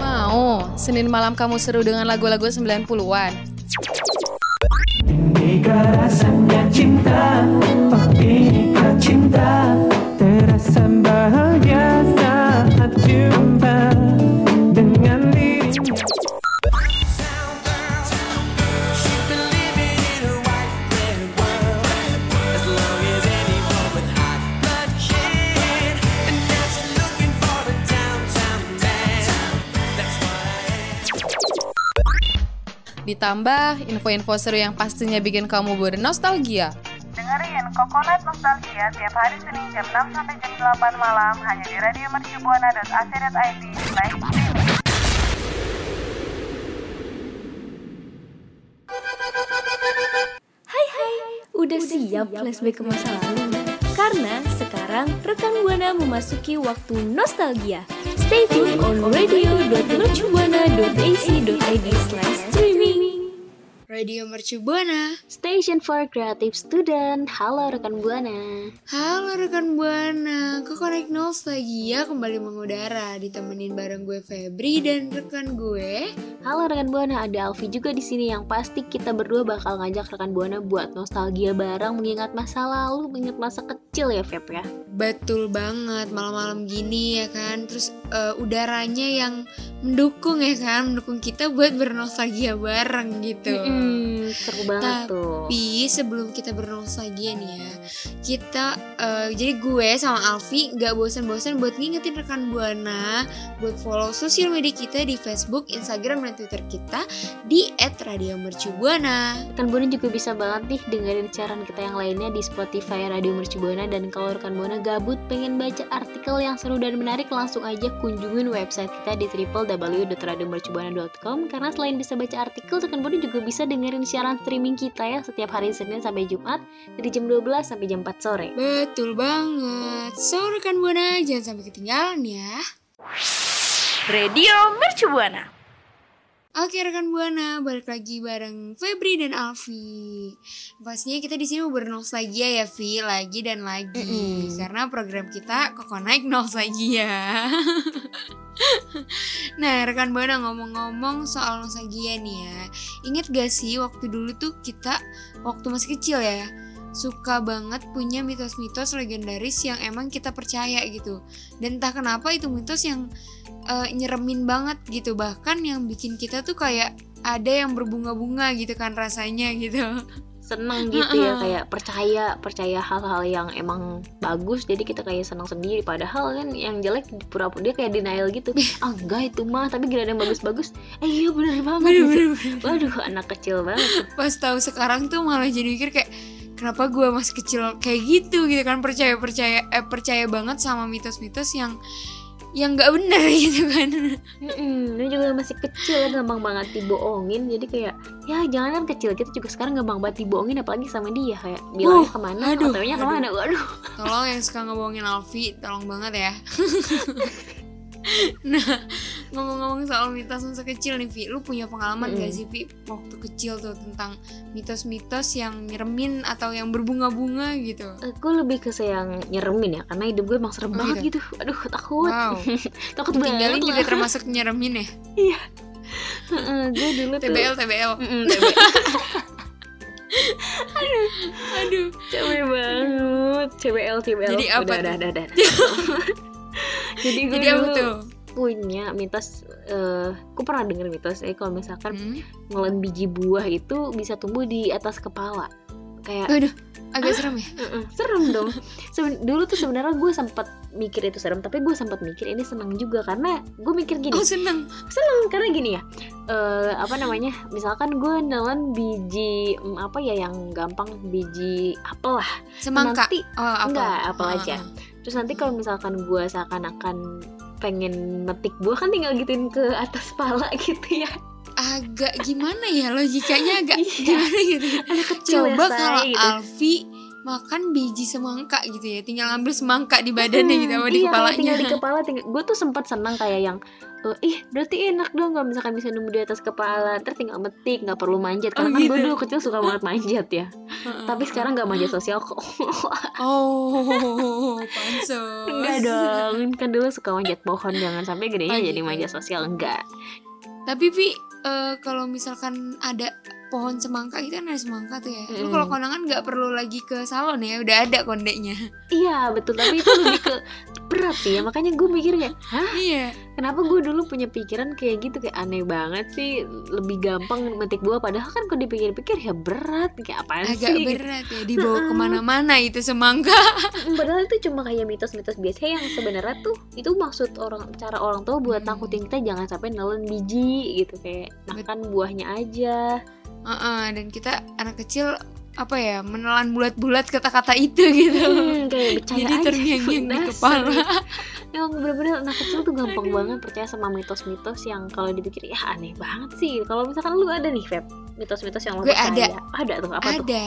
Mau, 0.00 0.64
Senin 0.80 1.12
malam 1.12 1.36
kamu 1.36 1.60
seru 1.60 1.84
dengan 1.84 2.08
lagu-lagu 2.08 2.48
90-an. 2.48 3.36
Inikah 5.04 5.84
rasanya 6.00 6.64
cinta 6.72 7.44
Oh 7.92 8.08
inikah 8.16 8.96
cinta 8.96 9.76
Ditambah 33.18 33.82
info-info 33.90 34.38
seru 34.38 34.62
yang 34.62 34.78
pastinya 34.78 35.18
bikin 35.18 35.50
kamu 35.50 35.74
bernostalgia. 35.74 36.70
Dengerin 37.18 37.66
Coconut 37.74 38.22
Nostalgia 38.22 38.94
tiap 38.94 39.10
hari 39.10 39.34
Senin 39.42 39.74
jam 39.74 39.82
6 39.90 40.14
sampai 40.14 40.38
jam 40.38 40.54
8 40.78 40.94
malam 40.94 41.34
hanya 41.42 41.66
di 41.66 41.82
radio 41.82 42.06
mercubuana.ac.id. 42.14 43.62
Hai 50.62 50.86
hai, 50.86 51.14
udah 51.58 51.80
siap 51.82 52.30
flashback 52.30 52.78
ke 52.78 52.86
masa 52.86 53.18
lalu? 53.18 53.50
Karena 53.98 54.46
sekarang 54.54 55.10
rekan 55.26 55.58
Buana 55.66 55.90
memasuki 55.90 56.54
waktu 56.54 57.02
nostalgia. 57.10 57.82
Stay 58.14 58.46
tuned 58.46 58.78
on 58.78 59.02
radio.mercubuana.ac.id 59.10 61.86
slash 62.06 62.38
streaming. 62.54 62.77
Radio 63.88 64.28
Mercu 64.28 64.60
Buana. 64.60 65.16
Station 65.32 65.80
for 65.80 66.04
Creative 66.12 66.52
Student. 66.52 67.24
Halo 67.24 67.72
rekan 67.72 68.04
Buana. 68.04 68.68
Halo 68.84 69.32
rekan 69.40 69.80
Buana, 69.80 70.60
ke 70.60 70.76
Connect 70.76 71.08
Nostalgia 71.08 72.04
kembali 72.04 72.36
mengudara 72.36 73.16
ditemenin 73.16 73.72
bareng 73.72 74.04
gue 74.04 74.20
Febri 74.20 74.84
dan 74.84 75.08
rekan 75.08 75.56
gue. 75.56 76.12
Halo 76.44 76.68
rekan 76.68 76.92
Buana, 76.92 77.24
ada 77.24 77.48
Alfi 77.48 77.72
juga 77.72 77.96
di 77.96 78.04
sini 78.04 78.28
yang 78.28 78.44
pasti 78.44 78.84
kita 78.84 79.16
berdua 79.16 79.40
bakal 79.48 79.80
ngajak 79.80 80.12
rekan 80.12 80.36
Buana 80.36 80.60
buat 80.60 80.92
nostalgia 80.92 81.56
bareng 81.56 81.96
mengingat 81.96 82.36
masa 82.36 82.68
lalu, 82.68 83.08
mengingat 83.08 83.40
masa 83.40 83.64
kecil 83.64 84.12
ya 84.12 84.20
Feb 84.20 84.52
ya. 84.52 84.68
Betul 85.00 85.48
banget, 85.48 86.12
malam-malam 86.12 86.68
gini 86.68 87.24
ya 87.24 87.26
kan. 87.32 87.64
Terus 87.64 87.96
eh, 88.12 88.36
udaranya 88.36 89.08
yang 89.08 89.48
mendukung 89.80 90.44
ya 90.44 90.52
kan, 90.60 90.92
mendukung 90.92 91.24
kita 91.24 91.48
buat 91.48 91.72
bernostalgia 91.72 92.52
bareng 92.52 93.24
gitu. 93.24 93.77
Mm-mm, 93.78 94.34
seru 94.34 94.62
banget 94.66 95.08
tuh. 95.08 95.48
Tapi 95.48 95.88
sebelum 95.88 96.34
kita 96.34 96.50
bernostalgia 96.52 97.32
nih 97.38 97.62
ya, 97.62 97.70
kita 98.20 98.64
eh, 98.98 99.28
jadi 99.32 99.56
gue 99.62 99.88
sama 99.96 100.18
Alfi 100.34 100.74
nggak 100.74 100.92
bosan-bosan 100.98 101.62
buat 101.62 101.78
ngingetin 101.78 102.18
rekan 102.18 102.50
buana 102.52 103.24
buat 103.62 103.78
follow 103.78 104.10
sosial 104.14 104.50
media 104.54 104.72
kita 104.74 105.04
di 105.06 105.16
Facebook, 105.18 105.70
Instagram 105.70 106.22
dan 106.26 106.34
Twitter 106.34 106.62
kita 106.70 107.02
di 107.46 107.70
@radiomercubuana. 107.78 109.46
Rekan 109.54 109.68
Buana 109.68 109.84
juga 109.90 110.08
bisa 110.08 110.32
banget 110.32 110.62
nih 110.70 110.80
dengerin 110.88 111.28
siaran 111.34 111.66
kita 111.66 111.82
yang 111.90 111.96
lainnya 111.98 112.30
di 112.32 112.40
Spotify 112.40 113.04
Radio 113.10 113.34
Mercu 113.36 113.60
Buana 113.60 113.84
dan 113.90 114.08
kalau 114.08 114.32
rekan 114.38 114.56
Buana 114.56 114.78
gabut 114.80 115.18
pengen 115.28 115.60
baca 115.60 115.84
artikel 115.92 116.40
yang 116.40 116.56
seru 116.56 116.80
dan 116.80 116.96
menarik 116.96 117.28
langsung 117.28 117.60
aja 117.66 117.92
kunjungin 118.00 118.48
website 118.48 118.88
kita 119.02 119.18
di 119.20 119.26
www.radiomercubuana.com 119.28 121.52
karena 121.52 121.68
selain 121.74 121.98
bisa 122.00 122.16
baca 122.16 122.48
artikel 122.48 122.80
rekan 122.80 123.04
Buana 123.04 123.20
juga 123.20 123.44
bisa 123.44 123.67
dengerin 123.68 124.08
siaran 124.08 124.40
streaming 124.40 124.74
kita 124.74 125.04
ya 125.04 125.20
setiap 125.20 125.52
hari 125.52 125.76
Senin 125.76 126.00
sampai 126.00 126.24
Jumat 126.24 126.64
dari 126.96 127.12
jam 127.12 127.28
12 127.28 127.44
sampai 127.60 127.86
jam 127.86 128.00
4 128.00 128.24
sore. 128.24 128.48
Betul 128.56 129.12
banget. 129.12 130.16
So 130.16 130.40
rekan 130.48 130.80
buana 130.80 131.20
jangan 131.20 131.54
sampai 131.54 131.64
ketinggalan 131.68 132.24
ya. 132.24 132.64
Radio 134.08 134.56
Mercubuana. 134.80 135.57
Oke 136.58 136.82
rekan 136.82 137.14
buana, 137.14 137.62
balik 137.62 137.86
lagi 137.86 138.18
bareng 138.18 138.74
Febri 138.74 139.14
dan 139.14 139.30
Alfi. 139.30 140.34
Pastinya 140.82 141.22
kita 141.22 141.38
di 141.38 141.46
sini 141.46 141.62
mau 141.62 141.70
bernostalgia 141.70 142.50
ya, 142.50 142.66
Vi, 142.66 142.98
lagi 142.98 143.46
dan 143.46 143.62
lagi. 143.62 143.94
Mm-mm. 143.94 144.58
Karena 144.58 144.90
program 144.90 145.30
kita 145.30 145.78
kok 145.78 145.86
naik 146.02 146.26
nostalgia. 146.26 147.46
nah, 149.62 149.86
rekan 149.86 150.10
buana 150.10 150.42
ngomong-ngomong 150.42 151.30
soal 151.30 151.62
nostalgia 151.62 152.18
nih 152.18 152.50
ya. 152.50 152.58
Ingat 153.06 153.30
gak 153.30 153.54
sih 153.54 153.78
waktu 153.78 154.10
dulu 154.10 154.34
tuh 154.34 154.58
kita 154.58 154.98
waktu 155.46 155.66
masih 155.70 155.94
kecil 155.94 156.18
ya, 156.18 156.42
suka 156.96 157.40
banget 157.44 157.84
punya 157.92 158.24
mitos-mitos 158.24 158.96
legendaris 158.96 159.64
yang 159.64 159.78
emang 159.84 160.08
kita 160.08 160.32
percaya 160.32 160.82
gitu. 160.88 161.20
Dan 161.60 161.78
entah 161.78 161.92
kenapa 161.92 162.32
itu 162.32 162.48
mitos 162.48 162.84
yang 162.84 163.08
eh, 163.68 163.88
nyeremin 163.92 164.48
banget 164.48 164.78
gitu 164.88 165.12
bahkan 165.14 165.60
yang 165.60 165.84
bikin 165.84 166.16
kita 166.16 166.40
tuh 166.42 166.56
kayak 166.56 166.96
ada 167.22 167.50
yang 167.50 167.74
berbunga-bunga 167.74 168.54
gitu 168.54 168.74
kan 168.78 168.94
rasanya 168.94 169.50
gitu 169.58 169.82
Seneng 170.48 170.88
gitu 170.88 171.12
ya 171.12 171.36
kayak 171.36 171.64
percaya 171.68 172.24
percaya 172.40 172.80
hal-hal 172.80 173.20
yang 173.20 173.48
emang 173.52 174.00
bagus 174.24 174.64
jadi 174.64 174.80
kita 174.80 175.04
kayak 175.04 175.28
senang 175.28 175.44
sendiri 175.44 175.84
padahal 175.84 176.32
kan 176.40 176.56
yang 176.56 176.80
jelek 176.80 177.04
pura-pura 177.28 177.68
dia 177.68 177.74
kayak 177.76 177.92
denial 177.92 178.32
gitu. 178.32 178.56
ah 178.80 178.96
enggak 178.96 179.36
itu 179.36 179.44
mah 179.44 179.68
tapi 179.68 179.92
gila 179.92 180.08
ada 180.08 180.16
yang 180.16 180.22
bagus-bagus. 180.24 180.72
Eh 181.04 181.28
iya 181.28 181.28
bener 181.36 181.60
banget. 181.60 181.92
gitu. 181.92 182.04
Bener-bener. 182.08 182.64
Waduh 182.64 182.94
anak 183.04 183.26
kecil 183.36 183.60
banget. 183.60 184.08
pas 184.16 184.32
tahu 184.32 184.56
sekarang 184.56 185.12
tuh 185.12 185.20
malah 185.20 185.52
jadi 185.52 185.68
mikir 185.68 185.92
kayak 185.92 186.08
kenapa 186.58 186.90
gue 186.90 187.08
masih 187.14 187.34
kecil 187.38 187.62
kayak 187.78 188.02
gitu 188.02 188.50
gitu 188.50 188.62
kan. 188.66 188.82
Percaya 188.82 189.14
percaya 189.14 189.62
eh, 189.70 189.84
percaya 189.86 190.26
banget 190.26 190.58
sama 190.58 190.90
mitos-mitos 190.90 191.54
yang 191.54 191.78
yang 192.56 192.74
nggak 192.74 192.90
benar 192.90 193.22
gitu 193.44 193.68
kan. 193.70 193.88
Mm-mm, 194.40 194.96
dia 194.98 195.06
juga 195.12 195.36
masih 195.36 195.54
kecil 195.62 196.10
gampang 196.10 196.40
banget 196.42 196.66
dibohongin. 196.74 197.46
Jadi 197.46 197.66
kayak 197.68 197.94
ya 198.26 198.42
jangan 198.48 198.82
kan 198.82 198.84
kecil 198.90 199.14
kita 199.14 199.30
juga 199.30 199.48
sekarang 199.52 199.78
gampang 199.78 200.02
banget 200.02 200.26
dibohongin 200.26 200.58
apalagi 200.58 200.90
sama 200.90 201.14
dia. 201.14 201.38
Kayak 201.38 201.62
bilangnya 201.76 202.08
Uh, 202.08 202.12
ke 202.12 202.18
mana 202.18 202.42
aduh, 202.56 202.72
aduh. 202.74 202.98
ke 202.98 203.06
mana 203.06 203.28
waduh. 203.30 203.64
Tolong 204.00 204.26
yang 204.32 204.40
suka 204.42 204.66
ngebohongin 204.66 205.04
Alfi 205.06 205.54
tolong 205.62 205.84
banget 205.86 206.12
ya. 206.16 206.32
Nah 208.46 208.88
ngomong-ngomong 209.28 209.84
soal 209.84 210.08
mitos 210.08 210.40
masa 210.40 210.64
kecil 210.64 210.96
nih 210.96 211.08
Vi 211.08 211.28
lu 211.28 211.38
punya 211.38 211.68
pengalaman 211.68 212.12
Mm-mm. 212.12 212.20
gak 212.24 212.32
sih 212.32 212.46
Vi 212.48 212.64
waktu 212.88 213.14
kecil 213.20 213.60
tuh 213.60 213.76
tentang 213.76 214.16
mitos-mitos 214.52 215.36
yang 215.36 215.68
nyeremin 215.68 216.24
atau 216.24 216.50
yang 216.50 216.72
berbunga-bunga 216.72 217.52
gitu? 217.60 217.84
Aku 218.00 218.32
lebih 218.32 218.64
ke 218.64 218.70
yang 218.78 219.20
nyeremin 219.28 219.80
ya 219.80 219.82
karena 219.84 220.04
hidup 220.08 220.24
gue 220.24 220.36
emang 220.36 220.52
serem 220.52 220.72
Oh, 220.72 220.80
banget 220.80 221.12
gitu. 221.12 221.20
Aduh 221.40 221.58
takut. 221.68 222.08
Wow. 222.08 222.40
Takut 222.98 223.12
tinggalin 223.16 223.58
banget 223.58 223.68
juga 223.68 223.80
termasuk 223.84 224.22
nyeremin 224.24 224.80
ya? 224.80 224.86
Heeh, 226.28 226.62
gue 226.72 226.88
dulu 227.00 227.14
tuh 227.16 227.24
TBL 227.24 227.54
TBL 227.56 227.92
TBL. 227.96 228.56
aduh. 231.58 231.86
Capek 232.08 232.42
banget. 232.48 233.48
CBL 233.60 233.98
CBL 234.00 234.30
Jadi 234.36 234.46
apa 234.48 234.62
udah, 234.64 234.76
tuh? 234.76 234.80
udah, 234.80 234.94
udah, 234.96 235.08
udah. 235.12 235.26
jadi 237.04 237.20
gue 237.28 237.36
jadi 237.38 237.46
apa 237.48 237.58
dulu 237.60 237.76
tuh 237.76 237.92
punya 238.38 238.92
mitos 238.92 239.42
eh 239.66 240.08
aku 240.14 240.42
pernah 240.42 240.62
denger 240.62 240.86
mitos 240.88 241.20
eh 241.20 241.34
kalau 241.34 241.50
misalkan 241.52 241.92
Hmm? 241.92 242.22
ngelen 242.48 242.78
biji 242.78 243.04
buah 243.04 243.42
itu 243.44 243.90
bisa 243.90 244.14
tumbuh 244.14 244.46
di 244.46 244.70
atas 244.70 244.96
kepala. 244.96 245.50
Kayak 246.00 246.26
Aduh, 246.30 246.52
agak 246.94 247.12
serem 247.12 247.34
ya? 247.36 247.48
Mm-mm, 247.58 247.82
serem 247.92 248.22
dong. 248.30 248.48
Seben- 248.88 249.20
dulu 249.20 249.44
tuh 249.44 249.58
sebenarnya 249.58 249.92
gue 249.92 250.08
sempat 250.08 250.46
mikir 250.72 251.04
itu 251.04 251.18
serem 251.18 251.38
tapi 251.38 251.58
gue 251.58 251.74
sempat 251.74 252.00
mikir 252.00 252.24
ini 252.24 252.40
seneng 252.40 252.72
juga 252.74 253.02
karena 253.02 253.44
gue 253.58 253.74
mikir 253.74 253.98
gini. 253.98 254.14
Oh 254.14 254.24
seneng. 254.24 254.64
Seneng 254.88 255.18
karena 255.28 255.46
gini 255.50 255.70
ya 255.74 255.82
eh 256.28 256.72
apa 256.74 256.96
namanya 256.96 257.32
misalkan 257.48 257.96
gue 257.96 258.14
nelen 258.22 258.72
biji 258.72 259.56
mm, 259.56 259.76
apa 259.76 259.98
ya 259.98 260.14
yang 260.22 260.32
gampang 260.50 260.88
biji 261.04 261.76
apel 261.84 262.16
lah. 262.16 262.30
Semangka? 262.56 263.04
Nanti 263.04 263.20
oh 263.36 263.44
apa 263.58 263.68
enggak 263.68 263.96
apel 264.08 264.24
Ah, 264.24 264.36
aja. 264.38 264.56
ah. 264.56 264.62
terus 264.98 265.14
nanti 265.14 265.32
kalau 265.34 265.52
misalkan 265.52 265.92
gue 265.98 266.22
seakan-akan 266.24 266.96
pengen 267.58 268.24
metik 268.24 268.54
buah 268.58 268.78
kan 268.78 268.90
tinggal 268.90 269.12
gituin 269.14 269.50
ke 269.50 269.62
atas 269.74 270.10
pala 270.18 270.46
gitu 270.58 271.04
ya 271.04 271.10
agak 271.58 272.14
gimana 272.22 272.70
ya 272.70 272.94
logikanya 272.94 273.66
agak 273.66 273.78
Iya. 273.82 273.90
gimana 274.06 274.38
gitu 274.46 274.66
anak 274.86 275.06
kecil 275.10 275.34
coba 275.42 275.64
ya, 275.66 275.74
kalau 275.74 276.02
gitu. 276.06 276.18
Alfi 276.22 276.74
makan 277.28 277.76
biji 277.76 278.08
semangka 278.08 278.64
gitu 278.64 278.86
ya. 278.88 279.00
Tinggal 279.04 279.36
ambil 279.36 279.52
semangka 279.52 280.00
di 280.00 280.16
badannya 280.16 280.56
gitu 280.64 280.72
sama 280.80 280.88
di 280.88 281.00
iya, 281.04 281.08
kepalanya. 281.12 281.36
tinggal 281.36 281.58
di 281.60 281.66
kepala 281.76 281.98
tinggal 282.00 282.24
gue 282.24 282.42
tuh 282.48 282.56
sempat 282.56 282.84
senang 282.88 283.14
kayak 283.20 283.40
yang 283.44 283.58
eh, 284.08 284.16
ih 284.24 284.36
berarti 284.48 284.88
enak 284.94 285.10
dong 285.12 285.36
kalau 285.36 285.44
misalkan 285.44 285.76
bisa 285.76 285.92
nunggu 285.92 286.10
di 286.16 286.20
atas 286.24 286.40
kepala. 286.40 286.96
Ntar 287.04 287.12
tinggal 287.12 287.36
metik 287.36 287.84
nggak 287.84 287.98
perlu 288.00 288.16
manjat. 288.16 288.56
Oh, 288.56 288.64
karena 288.64 288.72
kan 288.72 288.80
gue 288.80 288.96
gitu. 288.96 289.04
dulu 289.04 289.14
kecil 289.20 289.38
suka 289.44 289.58
banget 289.60 289.82
manjat 289.88 290.28
ya. 290.32 290.46
Tapi 291.04 291.22
sekarang 291.28 291.52
nggak 291.52 291.68
manjat 291.68 291.90
sosial 291.92 292.18
kok. 292.24 292.40
Oh 293.18 293.68
Oh, 293.68 294.56
pansos. 294.62 295.50
Enggak 295.50 295.78
dong, 295.84 296.54
kan 296.54 296.70
dulu 296.70 296.88
suka 296.88 297.10
manjat 297.12 297.42
pohon, 297.42 297.74
jangan 297.74 298.06
sampai 298.06 298.30
gedenya 298.30 298.56
Oh, 298.56 298.62
jadi 298.62 298.80
manjat 298.80 299.10
sosial 299.12 299.44
enggak. 299.44 299.82
Tapi 300.64 300.86
Vi, 300.92 301.08
eh, 301.44 301.74
kalau 301.82 302.06
misalkan 302.06 302.76
ada 302.80 303.12
pohon 303.48 303.76
semangka 303.76 304.18
itu 304.18 304.34
kan 304.34 304.46
ada 304.46 304.56
semangka 304.56 304.94
tuh 304.98 305.10
ya. 305.10 305.22
Lu 305.36 305.46
Mm. 305.46 305.52
kalau 305.52 305.66
kondangan 305.66 306.00
nggak 306.02 306.22
perlu 306.22 306.48
lagi 306.50 306.80
ke 306.80 307.02
salon 307.02 307.40
ya, 307.40 307.58
udah 307.58 307.76
ada 307.84 307.98
kondeknya. 308.02 308.54
Iya 308.88 309.28
betul, 309.30 309.52
tapi 309.52 309.78
itu 309.78 309.92
lebih 309.92 310.16
ke 310.18 310.34
berat 310.88 311.12
sih 311.14 311.36
ya. 311.36 311.44
Makanya 311.44 311.76
gue 311.76 311.88
mikir 311.90 312.16
kayak, 312.16 312.32
hah? 312.42 312.72
iya. 312.74 313.12
Kenapa 313.36 313.60
gue 313.60 313.84
dulu 313.84 314.00
punya 314.02 314.24
pikiran 314.26 314.72
kayak 314.72 315.04
gitu 315.04 315.20
kayak 315.20 315.36
aneh 315.36 315.60
banget 315.60 316.08
sih, 316.10 316.40
lebih 316.66 316.96
gampang 316.98 317.52
metik 317.54 317.78
buah. 317.78 318.00
Padahal 318.00 318.24
kan 318.26 318.48
kalau 318.48 318.56
dipikir-pikir 318.58 319.20
ya 319.20 319.36
berat, 319.36 319.92
kayak 319.98 320.24
apaan 320.24 320.48
Agak 320.48 320.72
sih? 320.72 320.84
berat 320.88 321.28
ya 321.28 321.40
dibawa 321.44 321.84
ke 321.84 321.92
mana-mana 321.94 322.56
itu 322.56 322.80
semangka. 322.80 323.36
Padahal 323.92 324.24
itu 324.24 324.48
cuma 324.48 324.64
kayak 324.64 324.88
mitos-mitos 324.88 325.36
biasa 325.36 325.68
yang 325.68 325.84
sebenarnya 325.90 326.40
tuh 326.40 326.56
itu 326.72 326.88
maksud 326.90 327.36
orang 327.36 327.68
cara 327.74 328.00
orang 328.00 328.24
tua 328.24 328.40
buat 328.40 328.64
Hmm. 328.64 328.72
takutin 328.72 329.04
kita 329.04 329.20
jangan 329.22 329.44
sampai 329.44 329.68
nelen 329.68 330.02
biji 330.02 330.80
gitu 330.80 330.96
kayak 330.98 331.28
makan 331.46 331.84
buahnya 331.86 332.24
aja. 332.34 333.04
Heeh, 333.46 333.82
dan 333.94 334.06
kita 334.10 334.42
anak 334.58 334.80
kecil 334.80 335.14
apa 335.58 335.74
ya 335.74 336.06
menelan 336.06 336.54
bulat-bulat 336.54 337.10
kata-kata 337.10 337.50
itu 337.58 337.82
gitu. 337.90 338.22
Hmm, 338.30 338.70
kayak 338.70 339.02
percaya 339.02 339.18
Jadi 339.26 339.34
terngiang-ngiang 339.42 340.06
di 340.06 340.18
kepala. 340.30 340.70
Emang 341.50 341.70
bener-bener 341.74 342.22
anak 342.22 342.36
kecil 342.38 342.62
tuh 342.62 342.70
gampang 342.78 343.10
banget 343.10 343.38
percaya 343.42 343.66
sama 343.66 343.90
mitos-mitos 343.90 344.62
yang 344.70 344.86
kalau 344.94 345.10
dipikir 345.10 345.50
ya 345.50 345.58
aneh 345.74 345.98
banget 345.98 346.30
sih. 346.38 346.62
Kalau 346.62 346.86
misalkan 346.86 347.18
lu 347.18 347.26
ada 347.26 347.50
nih, 347.50 347.66
Feb, 347.66 347.90
mitos-mitos 348.14 348.62
yang 348.70 348.78
lo 348.78 348.86
Gue 348.86 348.94
percaya. 348.94 349.34
ada. 349.34 349.42
Ada 349.58 349.74
tuh 349.82 349.90
apa 349.90 350.08
tuh? 350.22 350.24
Ada. 350.30 350.46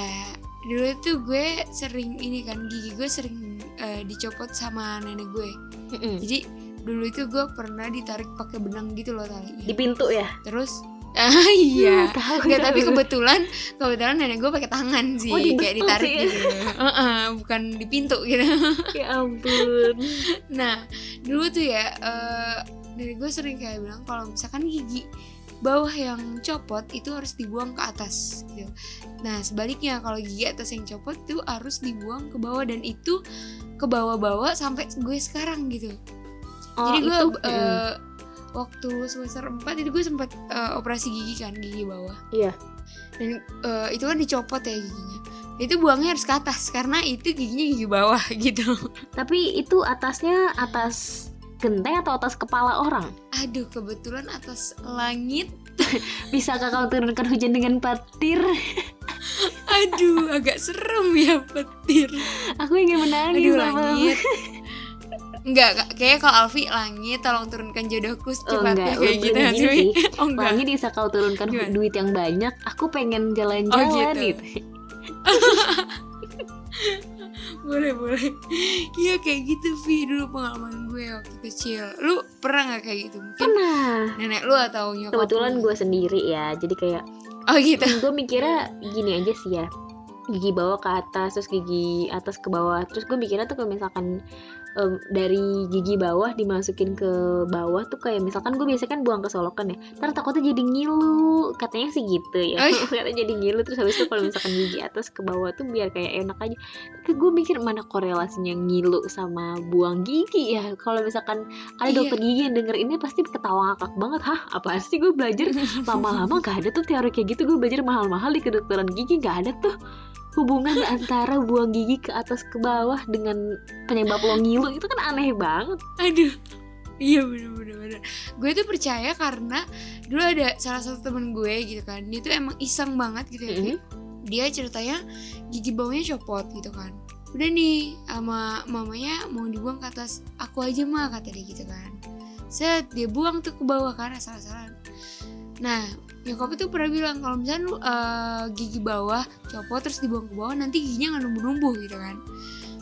Dulu 0.61 0.87
tuh 1.03 1.15
gue 1.27 1.45
sering 1.75 2.15
ini 2.23 2.47
kan 2.47 2.69
gigi 2.71 2.95
gue 2.95 3.09
sering 3.11 3.59
eh, 3.83 4.07
dicopot 4.07 4.55
sama 4.55 5.03
nenek 5.03 5.27
gue. 5.35 5.51
Mm-mm. 5.91 6.23
Jadi 6.23 6.47
dulu 6.87 7.03
itu 7.03 7.27
gue 7.27 7.45
pernah 7.51 7.91
ditarik 7.91 8.29
pakai 8.39 8.63
benang 8.63 8.95
gitu 8.95 9.11
loh 9.11 9.27
talinya. 9.27 9.65
Di 9.67 9.75
pintu 9.75 10.07
ya? 10.07 10.29
Terus 10.47 10.85
ah 11.15 11.49
iya. 11.51 12.07
Hmm, 12.07 12.15
tahu. 12.15 12.37
Enggak, 12.47 12.61
tapi 12.71 12.79
kebetulan 12.87 13.41
kebetulan 13.75 14.15
nenek 14.15 14.39
gue 14.39 14.51
pakai 14.51 14.69
tangan 14.71 15.05
sih, 15.19 15.31
Oh, 15.31 15.39
kayak 15.59 15.75
ditarik 15.83 16.07
sih 16.07 16.17
ya? 16.17 16.25
gitu. 16.27 16.39
Heeh, 16.79 17.17
bukan 17.35 17.61
di 17.75 17.85
pintu 17.87 18.17
gitu. 18.23 18.45
ya 18.95 19.19
ampun. 19.19 19.95
Nah, 20.51 20.87
dulu 21.23 21.45
tuh 21.51 21.65
ya 21.67 21.91
eh 21.99 22.57
nenek 22.95 23.19
gue 23.19 23.29
sering 23.31 23.59
kayak 23.59 23.83
bilang 23.83 24.03
kalau 24.03 24.31
misalkan 24.31 24.67
gigi 24.67 25.07
bawah 25.61 25.93
yang 25.93 26.41
copot 26.41 26.81
itu 26.89 27.13
harus 27.13 27.37
dibuang 27.37 27.77
ke 27.77 27.81
atas 27.85 28.41
gitu. 28.57 28.71
Nah, 29.21 29.45
sebaliknya 29.45 30.01
kalau 30.01 30.17
gigi 30.17 30.49
atas 30.49 30.73
yang 30.73 30.87
copot 30.89 31.13
itu 31.13 31.37
harus 31.45 31.77
dibuang 31.79 32.33
ke 32.33 32.37
bawah 32.41 32.65
dan 32.65 32.81
itu 32.81 33.21
ke 33.77 33.85
bawah-bawah 33.85 34.57
sampai 34.57 34.89
gue 34.89 35.17
sekarang 35.21 35.69
gitu. 35.69 35.93
Oh, 36.79 36.87
Jadi 36.89 36.99
gue 37.05 37.13
itu, 37.13 37.27
eh, 37.45 37.93
waktu 38.51 38.89
semester 39.07 39.47
4 39.47 39.81
itu 39.81 39.89
gue 39.91 40.03
sempat 40.03 40.29
eh, 40.51 40.71
operasi 40.75 41.11
gigi 41.11 41.35
kan 41.43 41.53
gigi 41.57 41.83
bawah. 41.87 42.17
Iya. 42.31 42.51
Dan 43.19 43.39
eh, 43.41 43.87
itu 43.95 44.03
kan 44.07 44.17
dicopot 44.19 44.61
ya 44.63 44.77
giginya. 44.77 45.19
Itu 45.61 45.77
buangnya 45.77 46.17
harus 46.17 46.25
ke 46.25 46.33
atas 46.33 46.73
karena 46.73 47.05
itu 47.05 47.31
giginya 47.31 47.65
gigi 47.75 47.87
bawah 47.87 48.23
gitu. 48.45 48.75
Tapi 49.13 49.59
itu 49.59 49.83
atasnya 49.83 50.55
atas 50.57 51.27
genteng 51.61 52.01
atau 52.01 52.17
atas 52.17 52.33
kepala 52.33 52.81
orang? 52.81 53.05
Aduh, 53.37 53.69
kebetulan 53.69 54.25
atas 54.33 54.73
langit. 54.81 55.53
Bisa 56.33 56.57
kakak 56.57 56.89
turunkan 56.89 57.29
hujan 57.29 57.53
dengan 57.53 57.77
petir? 57.77 58.41
Aduh, 59.69 60.33
agak 60.33 60.57
serem 60.57 61.13
ya 61.15 61.37
petir. 61.45 62.09
Aku 62.57 62.73
ingin 62.75 63.05
menangis. 63.05 63.45
Aduh, 63.45 63.55
langit. 63.61 64.17
Enggak, 65.41 65.69
kayaknya 65.91 66.19
kalau 66.19 66.35
Alfi 66.45 66.63
langit 66.65 67.19
tolong 67.19 67.47
turunkan 67.47 67.85
jodohku 67.85 68.29
Oh, 68.29 68.35
secepatnya 68.35 68.93
enggak, 68.93 68.97
kayak 69.01 69.17
gitu 69.19 69.39
Hasmi. 69.39 69.57
sih. 69.57 69.87
Oh 70.15 70.25
enggak. 70.27 70.45
Langit 70.47 70.65
bisa 70.69 70.87
kau 70.89 71.07
turunkan 71.07 71.47
Gimana? 71.47 71.69
duit 71.69 71.93
yang 71.93 72.09
banyak. 72.11 72.53
Aku 72.67 72.87
pengen 72.87 73.33
jalan-jalan 73.33 73.87
Oh, 73.87 73.97
gitu. 74.13 74.21
gitu. 74.37 74.43
Boleh, 77.61 77.93
boleh. 77.93 78.21
Iya 78.97 79.21
kayak 79.21 79.41
gitu 79.45 79.69
Vi 79.81 80.03
dulu 80.03 80.33
pengalaman 80.33 80.89
gue 80.89 81.13
waktu 81.13 81.35
kecil. 81.41 81.93
Lu 81.99 82.21
pernah 82.41 82.73
nggak 82.73 82.81
kayak 82.83 82.99
gitu? 83.05 83.17
Mungkin 83.21 83.37
Pernah. 83.37 83.97
nenek 84.17 84.41
lu 84.43 84.55
atau 84.55 84.85
nyokap 84.91 85.13
Kebetulan 85.13 85.53
gue 85.59 85.75
sendiri 85.75 86.21
ya. 86.25 86.53
Jadi 86.53 86.73
kayak 86.75 87.03
Oh 87.45 87.57
gitu. 87.57 87.85
gue 87.99 88.11
mikirnya 88.11 88.69
gini 88.83 89.17
aja 89.17 89.33
sih 89.35 89.51
ya 89.55 89.65
gigi 90.29 90.53
bawah 90.53 90.77
ke 90.77 90.87
atas 90.87 91.33
terus 91.33 91.49
gigi 91.49 92.05
atas 92.07 92.37
ke 92.37 92.47
bawah 92.47 92.85
terus 92.85 93.03
gue 93.03 93.17
mikirnya 93.17 93.43
tuh 93.43 93.57
kalau 93.57 93.67
misalkan 93.67 94.21
em, 94.77 94.99
dari 95.11 95.67
gigi 95.67 95.95
bawah 95.95 96.31
dimasukin 96.31 96.95
ke 96.95 97.11
bawah 97.47 97.83
tuh 97.87 97.99
kayak 97.99 98.23
misalkan 98.23 98.55
gue 98.55 98.63
biasanya 98.63 98.91
kan 98.95 99.01
buang 99.03 99.21
ke 99.21 99.29
solokan 99.29 99.71
ya. 99.71 99.77
Ntar 99.99 100.15
takutnya 100.15 100.51
jadi 100.51 100.63
ngilu. 100.63 101.53
Katanya 101.55 101.89
sih 101.91 102.03
gitu 102.05 102.39
ya. 102.39 102.57
Oh, 102.61 102.87
katanya 102.91 103.23
jadi 103.23 103.33
ngilu. 103.35 103.59
Terus 103.67 103.77
habis 103.83 103.95
itu 103.99 104.05
kalau 104.07 104.23
misalkan 104.23 104.51
gigi 104.53 104.79
atas 104.79 105.11
ke 105.11 105.21
bawah 105.21 105.51
tuh 105.51 105.67
biar 105.67 105.91
kayak 105.91 106.23
enak 106.23 106.37
aja. 106.39 106.55
Tapi 107.01 107.11
gue 107.15 107.31
mikir 107.31 107.55
mana 107.59 107.83
korelasinya 107.83 108.53
ngilu 108.55 109.05
sama 109.07 109.59
buang 109.67 110.03
gigi 110.03 110.55
ya. 110.55 110.71
Kalau 110.79 111.03
misalkan 111.03 111.47
ada 111.77 111.89
Iya. 111.91 111.97
dokter 112.07 112.17
gigi 112.19 112.41
yang 112.47 112.55
denger 112.55 112.75
ini 112.79 112.95
pasti 112.95 113.21
ketawa 113.21 113.75
ngakak 113.75 113.91
banget. 113.99 114.21
Hah 114.23 114.41
apa 114.55 114.79
sih 114.79 114.97
gue 114.97 115.11
belajar? 115.11 115.51
Lama-lama 115.89 116.39
gak 116.39 116.63
ada 116.63 116.69
tuh 116.71 116.83
teori 116.83 117.11
kayak 117.11 117.35
gitu. 117.35 117.43
Gue 117.45 117.57
belajar 117.59 117.83
mahal-mahal 117.83 118.31
di 118.31 118.39
kedokteran 118.39 118.87
gigi. 118.91 119.19
Gak 119.19 119.45
ada 119.45 119.51
tuh 119.59 119.75
hubungan 120.35 120.79
antara 120.87 121.39
buang 121.43 121.75
gigi 121.75 121.99
ke 121.99 122.11
atas 122.15 122.47
ke 122.47 122.57
bawah 122.61 122.99
dengan 123.11 123.59
penyebab 123.87 124.23
lo 124.23 124.39
ngilu 124.39 124.71
itu 124.71 124.85
kan 124.87 125.11
aneh 125.11 125.35
banget 125.35 125.79
Aduh. 125.99 126.33
Iya 127.01 127.25
bener 127.25 127.49
bener 127.57 127.75
bener. 127.81 128.01
Gue 128.37 128.53
tuh 128.53 128.61
percaya 128.69 129.17
karena 129.17 129.65
dulu 130.05 130.21
ada 130.21 130.53
salah 130.61 130.85
satu 130.85 131.01
temen 131.01 131.33
gue 131.33 131.55
gitu 131.65 131.81
kan. 131.81 132.05
Dia 132.05 132.21
tuh 132.21 132.29
emang 132.29 132.55
iseng 132.61 132.93
banget 132.93 133.25
gitu 133.33 133.43
ya. 133.49 133.57
Vi. 133.57 133.73
Mhm. 133.73 133.77
Dia 134.29 134.45
ceritanya 134.53 135.01
gigi 135.49 135.73
bawahnya 135.73 136.13
copot 136.13 136.45
gitu 136.53 136.69
kan. 136.69 136.93
Udah 137.33 137.49
nih 137.49 137.97
sama 138.05 138.61
mamanya 138.69 139.25
mau 139.33 139.49
dibuang 139.49 139.81
ke 139.81 139.89
atas. 139.89 140.21
Aku 140.37 140.61
aja 140.61 140.85
mah 140.85 141.09
kata 141.09 141.33
dia 141.33 141.41
gitu 141.41 141.65
kan. 141.65 141.89
Set 142.53 142.93
dia 142.93 143.09
buang 143.09 143.41
tuh 143.41 143.57
ke 143.57 143.65
bawah 143.65 143.97
kan 143.97 144.13
asal-asalan. 144.13 144.77
Nah 145.57 145.81
nyokap 146.21 146.49
itu 146.51 146.65
pernah 146.67 146.87
bilang 146.87 147.17
kalau 147.17 147.35
misalnya 147.35 147.61
lu 147.63 147.73
eh, 147.75 148.43
gigi 148.53 148.77
bawah 148.77 149.21
copot 149.43 149.79
terus 149.79 149.97
dibuang 149.97 150.25
ke 150.25 150.33
bawah 150.33 150.53
nanti 150.53 150.77
giginya 150.79 151.07
nggak 151.11 151.23
numbuh-numbuh 151.23 151.73
gitu 151.79 151.95
kan. 151.95 152.15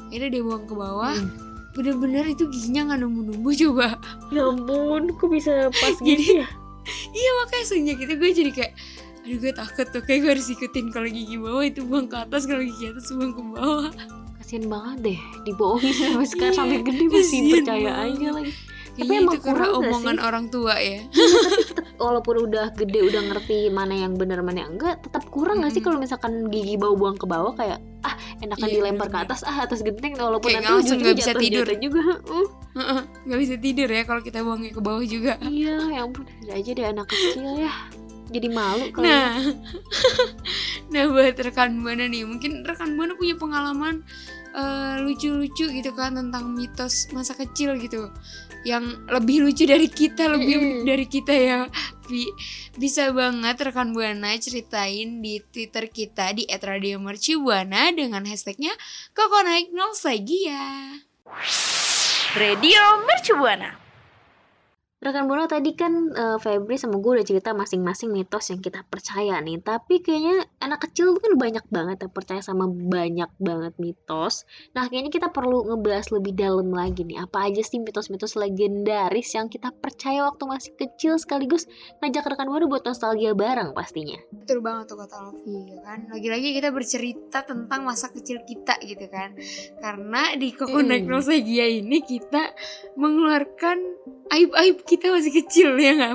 Akhirnya 0.05 0.29
dia 0.29 0.41
buang 0.41 0.63
ke 0.63 0.73
bawah. 0.73 1.13
Hmm. 1.13 1.31
Bener-bener 1.69 2.25
itu 2.27 2.43
giginya 2.45 2.81
nggak 2.87 2.99
numbuh-numbuh 2.99 3.53
coba. 3.57 3.87
ya 4.27 4.41
ampun 4.43 5.03
kok 5.13 5.27
bisa 5.27 5.53
pas 5.71 5.95
Jadi- 5.99 6.17
gitu 6.17 6.33
ya 6.37 6.47
Iya 6.89 7.29
makanya 7.37 7.65
semenjak 7.65 7.97
itu 7.99 8.13
gue 8.15 8.29
jadi 8.33 8.51
kayak 8.51 8.73
Aduh 9.21 9.37
gue 9.37 9.51
takut 9.51 9.87
tuh 9.87 10.01
kayak 10.01 10.19
gue 10.19 10.31
harus 10.31 10.47
ikutin 10.47 10.89
kalau 10.89 11.05
gigi 11.05 11.37
bawah 11.37 11.61
itu 11.61 11.81
buang 11.81 12.05
ke 12.05 12.17
atas 12.17 12.43
kalau 12.43 12.59
gigi 12.59 12.89
atas 12.89 13.07
buang 13.09 13.29
ke 13.29 13.41
bawah 13.47 13.93
kasian 14.35 14.65
banget 14.65 14.97
deh 15.05 15.19
dibohongin 15.43 15.93
sampai 15.93 16.25
sekarang 16.33 16.49
Iya, 16.49 16.57
sampai 16.57 16.77
gede 16.81 17.05
masih 17.07 17.39
percaya 17.53 17.91
banget. 17.93 18.09
aja 18.09 18.27
lagi 18.33 18.53
Kayaknya 18.91 19.15
emang 19.15 19.29
itu 19.29 19.39
karena 19.39 19.53
kurang 19.61 19.71
omongan 19.79 20.15
sih? 20.17 20.25
orang 20.25 20.45
tua 20.49 20.73
ya 20.75 20.99
walaupun 21.99 22.41
udah 22.41 22.71
gede 22.73 23.03
udah 23.03 23.21
ngerti 23.21 23.67
mana 23.67 23.93
yang 23.93 24.13
benar 24.13 24.39
mana 24.39 24.63
yang 24.63 24.73
enggak 24.73 24.99
tetap 25.01 25.27
kurang 25.27 25.59
nggak 25.59 25.69
sih 25.69 25.77
Mm-mm. 25.77 25.85
kalau 25.85 25.97
misalkan 25.99 26.33
gigi 26.47 26.75
bau 26.75 26.93
buang 26.93 27.13
ke 27.13 27.25
bawah 27.25 27.51
kayak 27.51 27.77
ah 27.99 28.11
enakan 28.39 28.65
Iya, 28.65 28.75
dilempar 28.79 29.07
ke 29.07 29.17
atas 29.19 29.43
ah 29.43 29.59
atas 29.59 29.79
genteng 29.79 30.15
walaupun 30.15 30.47
Kayak 30.47 30.61
nanti 30.61 30.71
langsung 30.73 30.79
ujung-ujungnya 30.95 31.03
nggak 31.05 31.19
bisa 31.19 31.29
jatuh- 31.29 31.43
tidur. 31.43 31.65
jatuh 31.65 31.79
juga 31.79 32.01
Hmm. 32.25 32.47
Heeh, 32.79 33.01
Gak 33.25 33.39
bisa 33.39 33.55
tidur 33.57 33.89
ya 33.89 34.01
kalau 34.03 34.21
kita 34.21 34.39
buangnya 34.39 34.71
ke 34.71 34.79
bawah 34.79 35.01
juga 35.01 35.33
Iya, 35.41 35.75
ya 35.89 35.99
ampun, 36.01 36.23
aja 36.47 36.69
deh 36.69 36.85
anak 36.85 37.05
kecil 37.05 37.43
ya. 37.59 37.73
Jadi 38.29 38.47
malu 38.47 38.85
kalau 38.89 39.03
Nah 39.03 39.41
Nah 40.91 41.03
buat 41.07 41.35
rekan 41.35 41.79
Buana 41.79 42.05
nih 42.05 42.23
Mungkin 42.23 42.61
rekan 42.63 42.93
Buana 42.93 43.13
punya 43.13 43.35
pengalaman 43.35 44.05
eh, 44.51 44.95
Lucu-lucu 44.99 45.65
gitu 45.67 45.91
kan 45.91 46.13
Tentang 46.13 46.45
mitos 46.47 47.09
masa 47.09 47.33
kecil 47.33 47.77
gitu 47.77 48.09
Yang 48.67 48.99
lebih 49.07 49.37
lucu 49.47 49.63
dari 49.63 49.87
kita 49.87 50.27
Lebih 50.35 50.55
unik 50.59 50.81
dari 50.83 51.05
kita 51.07 51.33
ya. 51.33 51.59
Bi- 52.05 52.35
Bisa 52.75 53.11
banget 53.11 53.55
rekan 53.59 53.95
Buana 53.95 54.35
ceritain 54.35 55.23
di 55.23 55.39
Twitter 55.39 55.87
kita 55.87 56.35
Di 56.35 56.43
@radiomercubuana 56.47 57.91
Dengan 57.95 58.27
hashtagnya 58.27 58.71
Koko 59.15 59.41
Naik 59.43 59.71
Nostalgia. 59.71 60.99
Radio 62.35 62.81
Mercubuana. 63.05 63.88
Rekan 64.99 65.31
Buana 65.31 65.47
tadi 65.47 65.79
kan 65.79 66.11
eh, 66.11 66.37
Febri 66.43 66.75
sama 66.75 66.99
gue 66.99 67.15
udah 67.15 67.23
cerita 67.23 67.55
masing-masing 67.55 68.11
mitos 68.11 68.51
yang 68.51 68.59
kita 68.59 68.83
percaya 68.83 69.39
nih. 69.39 69.63
Tapi 69.63 70.03
kayaknya 70.03 70.43
anak 70.59 70.91
kecil 70.91 71.15
tuh 71.15 71.23
kan 71.23 71.39
banyak 71.39 71.63
banget 71.71 72.03
yang 72.03 72.11
percaya 72.11 72.43
sama 72.43 72.67
banyak 72.67 73.31
banget 73.39 73.79
mitos. 73.79 74.43
Nah 74.75 74.91
kayaknya 74.91 75.07
kita 75.07 75.31
perlu 75.31 75.71
ngebahas 75.71 76.11
lebih 76.11 76.35
dalam 76.35 76.75
lagi 76.75 77.07
nih. 77.07 77.23
Apa 77.23 77.47
aja 77.47 77.63
sih 77.63 77.79
mitos-mitos 77.79 78.35
legendaris 78.35 79.39
yang 79.39 79.47
kita 79.47 79.71
percaya 79.71 80.27
waktu 80.27 80.43
masih 80.43 80.75
kecil 80.75 81.15
sekaligus 81.15 81.63
ngajak 82.03 82.35
rekan 82.35 82.51
Buana 82.51 82.67
buat 82.67 82.83
nostalgia 82.83 83.31
bareng 83.31 83.71
pastinya. 83.71 84.19
Betul 84.35 84.59
banget 84.59 84.91
tuh 84.91 84.99
kata 84.99 85.15
Alfi 85.15 85.79
ya 85.79 85.79
kan. 85.79 86.11
Lagi-lagi 86.11 86.59
kita 86.59 86.75
bercerita 86.75 87.47
tentang 87.47 87.87
masa 87.87 88.11
kecil 88.11 88.43
kita 88.43 88.75
gitu 88.83 89.07
kan. 89.07 89.31
Karena 89.79 90.35
di 90.35 90.51
Kokonak 90.51 91.07
Hmm. 91.07 91.15
Nostalgia 91.15 91.71
ini 91.71 92.03
kita 92.03 92.51
mengeluarkan 92.99 93.79
aib-aib 94.35 94.88
kita 94.89 95.13
masih 95.13 95.31
kecil 95.45 95.77
ya 95.77 95.93
nggak? 95.93 96.13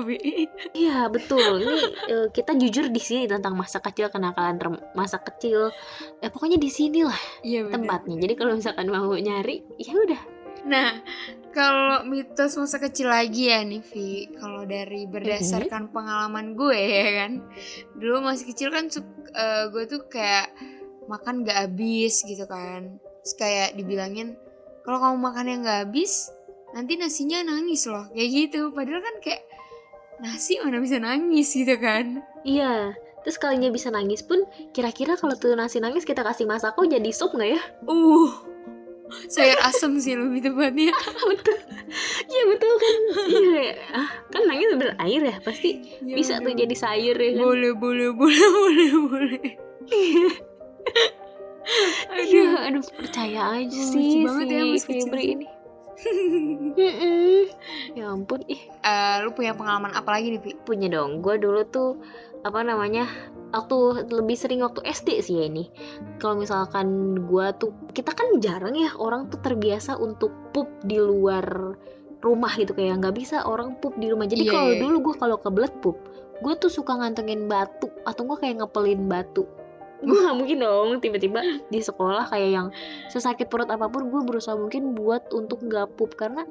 Iya 0.75 1.07
betul. 1.07 1.63
Ini 1.63 1.79
eh, 2.11 2.27
kita 2.35 2.51
jujur 2.59 2.91
di 2.91 2.99
sini 2.99 3.23
tentang 3.31 3.55
masa 3.55 3.79
kecil 3.79 4.11
kenakalan 4.11 4.59
rem- 4.59 4.83
masa 4.91 5.23
kecil. 5.23 5.71
Eh 6.19 6.27
pokoknya 6.27 6.59
di 6.59 6.67
sini 6.67 7.07
lah 7.07 7.21
Iya 7.39 7.63
bener. 7.63 7.73
tempatnya. 7.79 8.15
Jadi 8.19 8.33
kalau 8.35 8.51
misalkan 8.59 8.91
mau 8.91 9.15
nyari, 9.15 9.63
ya 9.79 9.95
udah. 9.95 10.21
Nah, 10.65 10.97
kalau 11.53 12.03
mitos 12.09 12.57
masa 12.57 12.81
kecil 12.81 13.07
lagi 13.07 13.53
ya 13.53 13.61
nih 13.61 13.85
Vi, 13.85 14.33
kalau 14.35 14.65
dari 14.65 15.05
berdasarkan 15.05 15.93
pengalaman 15.93 16.57
gue 16.57 16.81
ya 16.81 17.09
kan, 17.23 17.31
dulu 17.95 18.25
masih 18.25 18.49
kecil 18.49 18.73
kan 18.73 18.89
eh, 18.89 19.63
gue 19.69 19.83
tuh 19.85 20.09
kayak 20.09 20.49
makan 21.05 21.45
gak 21.45 21.69
habis 21.69 22.25
gitu 22.25 22.49
kan, 22.49 22.97
Terus 23.21 23.33
kayak 23.37 23.77
dibilangin 23.77 24.33
kalau 24.81 24.97
kamu 24.97 25.17
makan 25.21 25.45
yang 25.45 25.59
gak 25.61 25.79
habis, 25.85 26.33
nanti 26.75 26.99
nasinya 26.99 27.39
nangis 27.47 27.87
loh, 27.87 28.11
kayak 28.11 28.29
gitu. 28.35 28.75
Padahal 28.75 28.99
kan 28.99 29.15
kayak 29.23 29.41
nasi 30.19 30.59
mana 30.59 30.83
bisa 30.83 30.99
nangis 30.99 31.55
gitu 31.55 31.75
kan? 31.79 32.19
Iya. 32.43 32.91
Terus 33.23 33.41
kalinya 33.41 33.73
bisa 33.73 33.89
nangis 33.89 34.21
pun, 34.21 34.43
kira-kira 34.69 35.17
kalau 35.17 35.33
tuh 35.33 35.55
nasi 35.57 35.81
nangis 35.81 36.05
kita 36.05 36.21
kasih 36.21 36.45
masako 36.45 36.85
jadi 36.85 37.09
sup 37.09 37.33
nggak 37.33 37.57
ya? 37.57 37.61
Uh, 37.89 38.29
sayur 39.31 39.57
asem 39.65 39.97
sih 39.97 40.13
lebih 40.13 40.45
tepatnya. 40.45 40.93
betul. 41.31 41.57
Iya 42.29 42.43
betul 42.53 42.73
kan. 42.77 42.99
Iya. 43.33 43.63
Ah, 43.97 44.09
kan 44.29 44.41
nangis 44.45 44.67
berair 44.77 45.21
ya, 45.25 45.35
pasti 45.41 45.69
Ya 46.05 46.13
bisa 46.19 46.37
tuh 46.37 46.53
jadi 46.53 46.75
sayur 46.77 47.17
ya 47.17 47.31
kan. 47.33 47.43
boleh 47.49 47.71
boleh 47.73 48.09
boleh 48.13 48.45
boleh 48.61 48.89
boleh. 49.09 49.43
Iya, 52.13 52.69
aduh 52.69 52.83
percaya 52.93 53.57
aja 53.57 53.73
Lucu 53.73 53.89
sih 53.89 54.21
banget 54.21 54.47
ya, 54.53 54.61
si 54.77 54.85
kecil 54.85 55.09
Febri 55.09 55.23
ini. 55.33 55.47
Ya 57.95 58.11
ampun, 58.11 58.43
ih 58.45 58.61
Eh, 58.83 59.15
lu 59.23 59.31
punya 59.31 59.55
pengalaman 59.55 59.95
apa 59.95 60.09
lagi 60.11 60.35
nih, 60.35 60.41
Pi? 60.43 60.51
punya 60.61 60.91
dong. 60.91 61.23
Gue 61.23 61.39
dulu 61.39 61.63
tuh 61.65 61.97
apa 62.45 62.61
namanya 62.61 63.09
waktu 63.49 64.05
lebih 64.13 64.37
sering 64.37 64.61
waktu 64.61 64.85
SD 64.85 65.09
sih 65.23 65.35
ya 65.41 65.45
ini. 65.49 65.71
Kalau 66.21 66.37
misalkan 66.37 67.17
gue 67.25 67.47
tuh 67.57 67.73
kita 67.95 68.13
kan 68.13 68.37
jarang 68.37 68.75
ya 68.77 68.93
orang 68.99 69.31
tuh 69.33 69.41
terbiasa 69.41 69.97
untuk 69.97 70.29
pup 70.53 70.69
di 70.85 71.01
luar 71.01 71.73
rumah 72.21 72.53
gitu 72.57 72.73
kayak 72.73 73.01
nggak 73.01 73.15
bisa 73.17 73.41
orang 73.45 73.77
pup 73.81 73.97
di 73.97 74.11
rumah. 74.13 74.29
Jadi 74.29 74.45
Iya, 74.45 74.51
kalau 74.53 74.69
iya, 74.69 74.77
iya. 74.77 74.81
dulu 74.85 74.95
gue 75.09 75.15
kalau 75.17 75.37
kebelet 75.41 75.73
pup, 75.81 75.97
gue 76.41 76.53
tuh 76.59 76.69
suka 76.69 76.97
ngantengin 76.97 77.49
batu 77.49 77.89
atau 78.05 78.21
gue 78.29 78.37
kayak 78.37 78.61
ngepelin 78.61 79.09
batu. 79.09 79.45
Gue 80.07 80.19
gak 80.21 80.35
mungkin 80.35 80.57
dong 80.59 80.89
tiba-tiba 80.99 81.39
di 81.71 81.79
sekolah 81.79 82.27
kayak 82.29 82.49
yang 82.51 82.67
sesakit 83.07 83.47
perut 83.47 83.71
apa 83.71 83.87
pun 83.87 84.11
gue 84.11 84.21
berusaha 84.27 84.53
mungkin 84.57 84.91
buat 84.93 85.31
untuk 85.31 85.63
nggak 85.63 85.95
pup. 85.95 86.13
Karena 86.19 86.43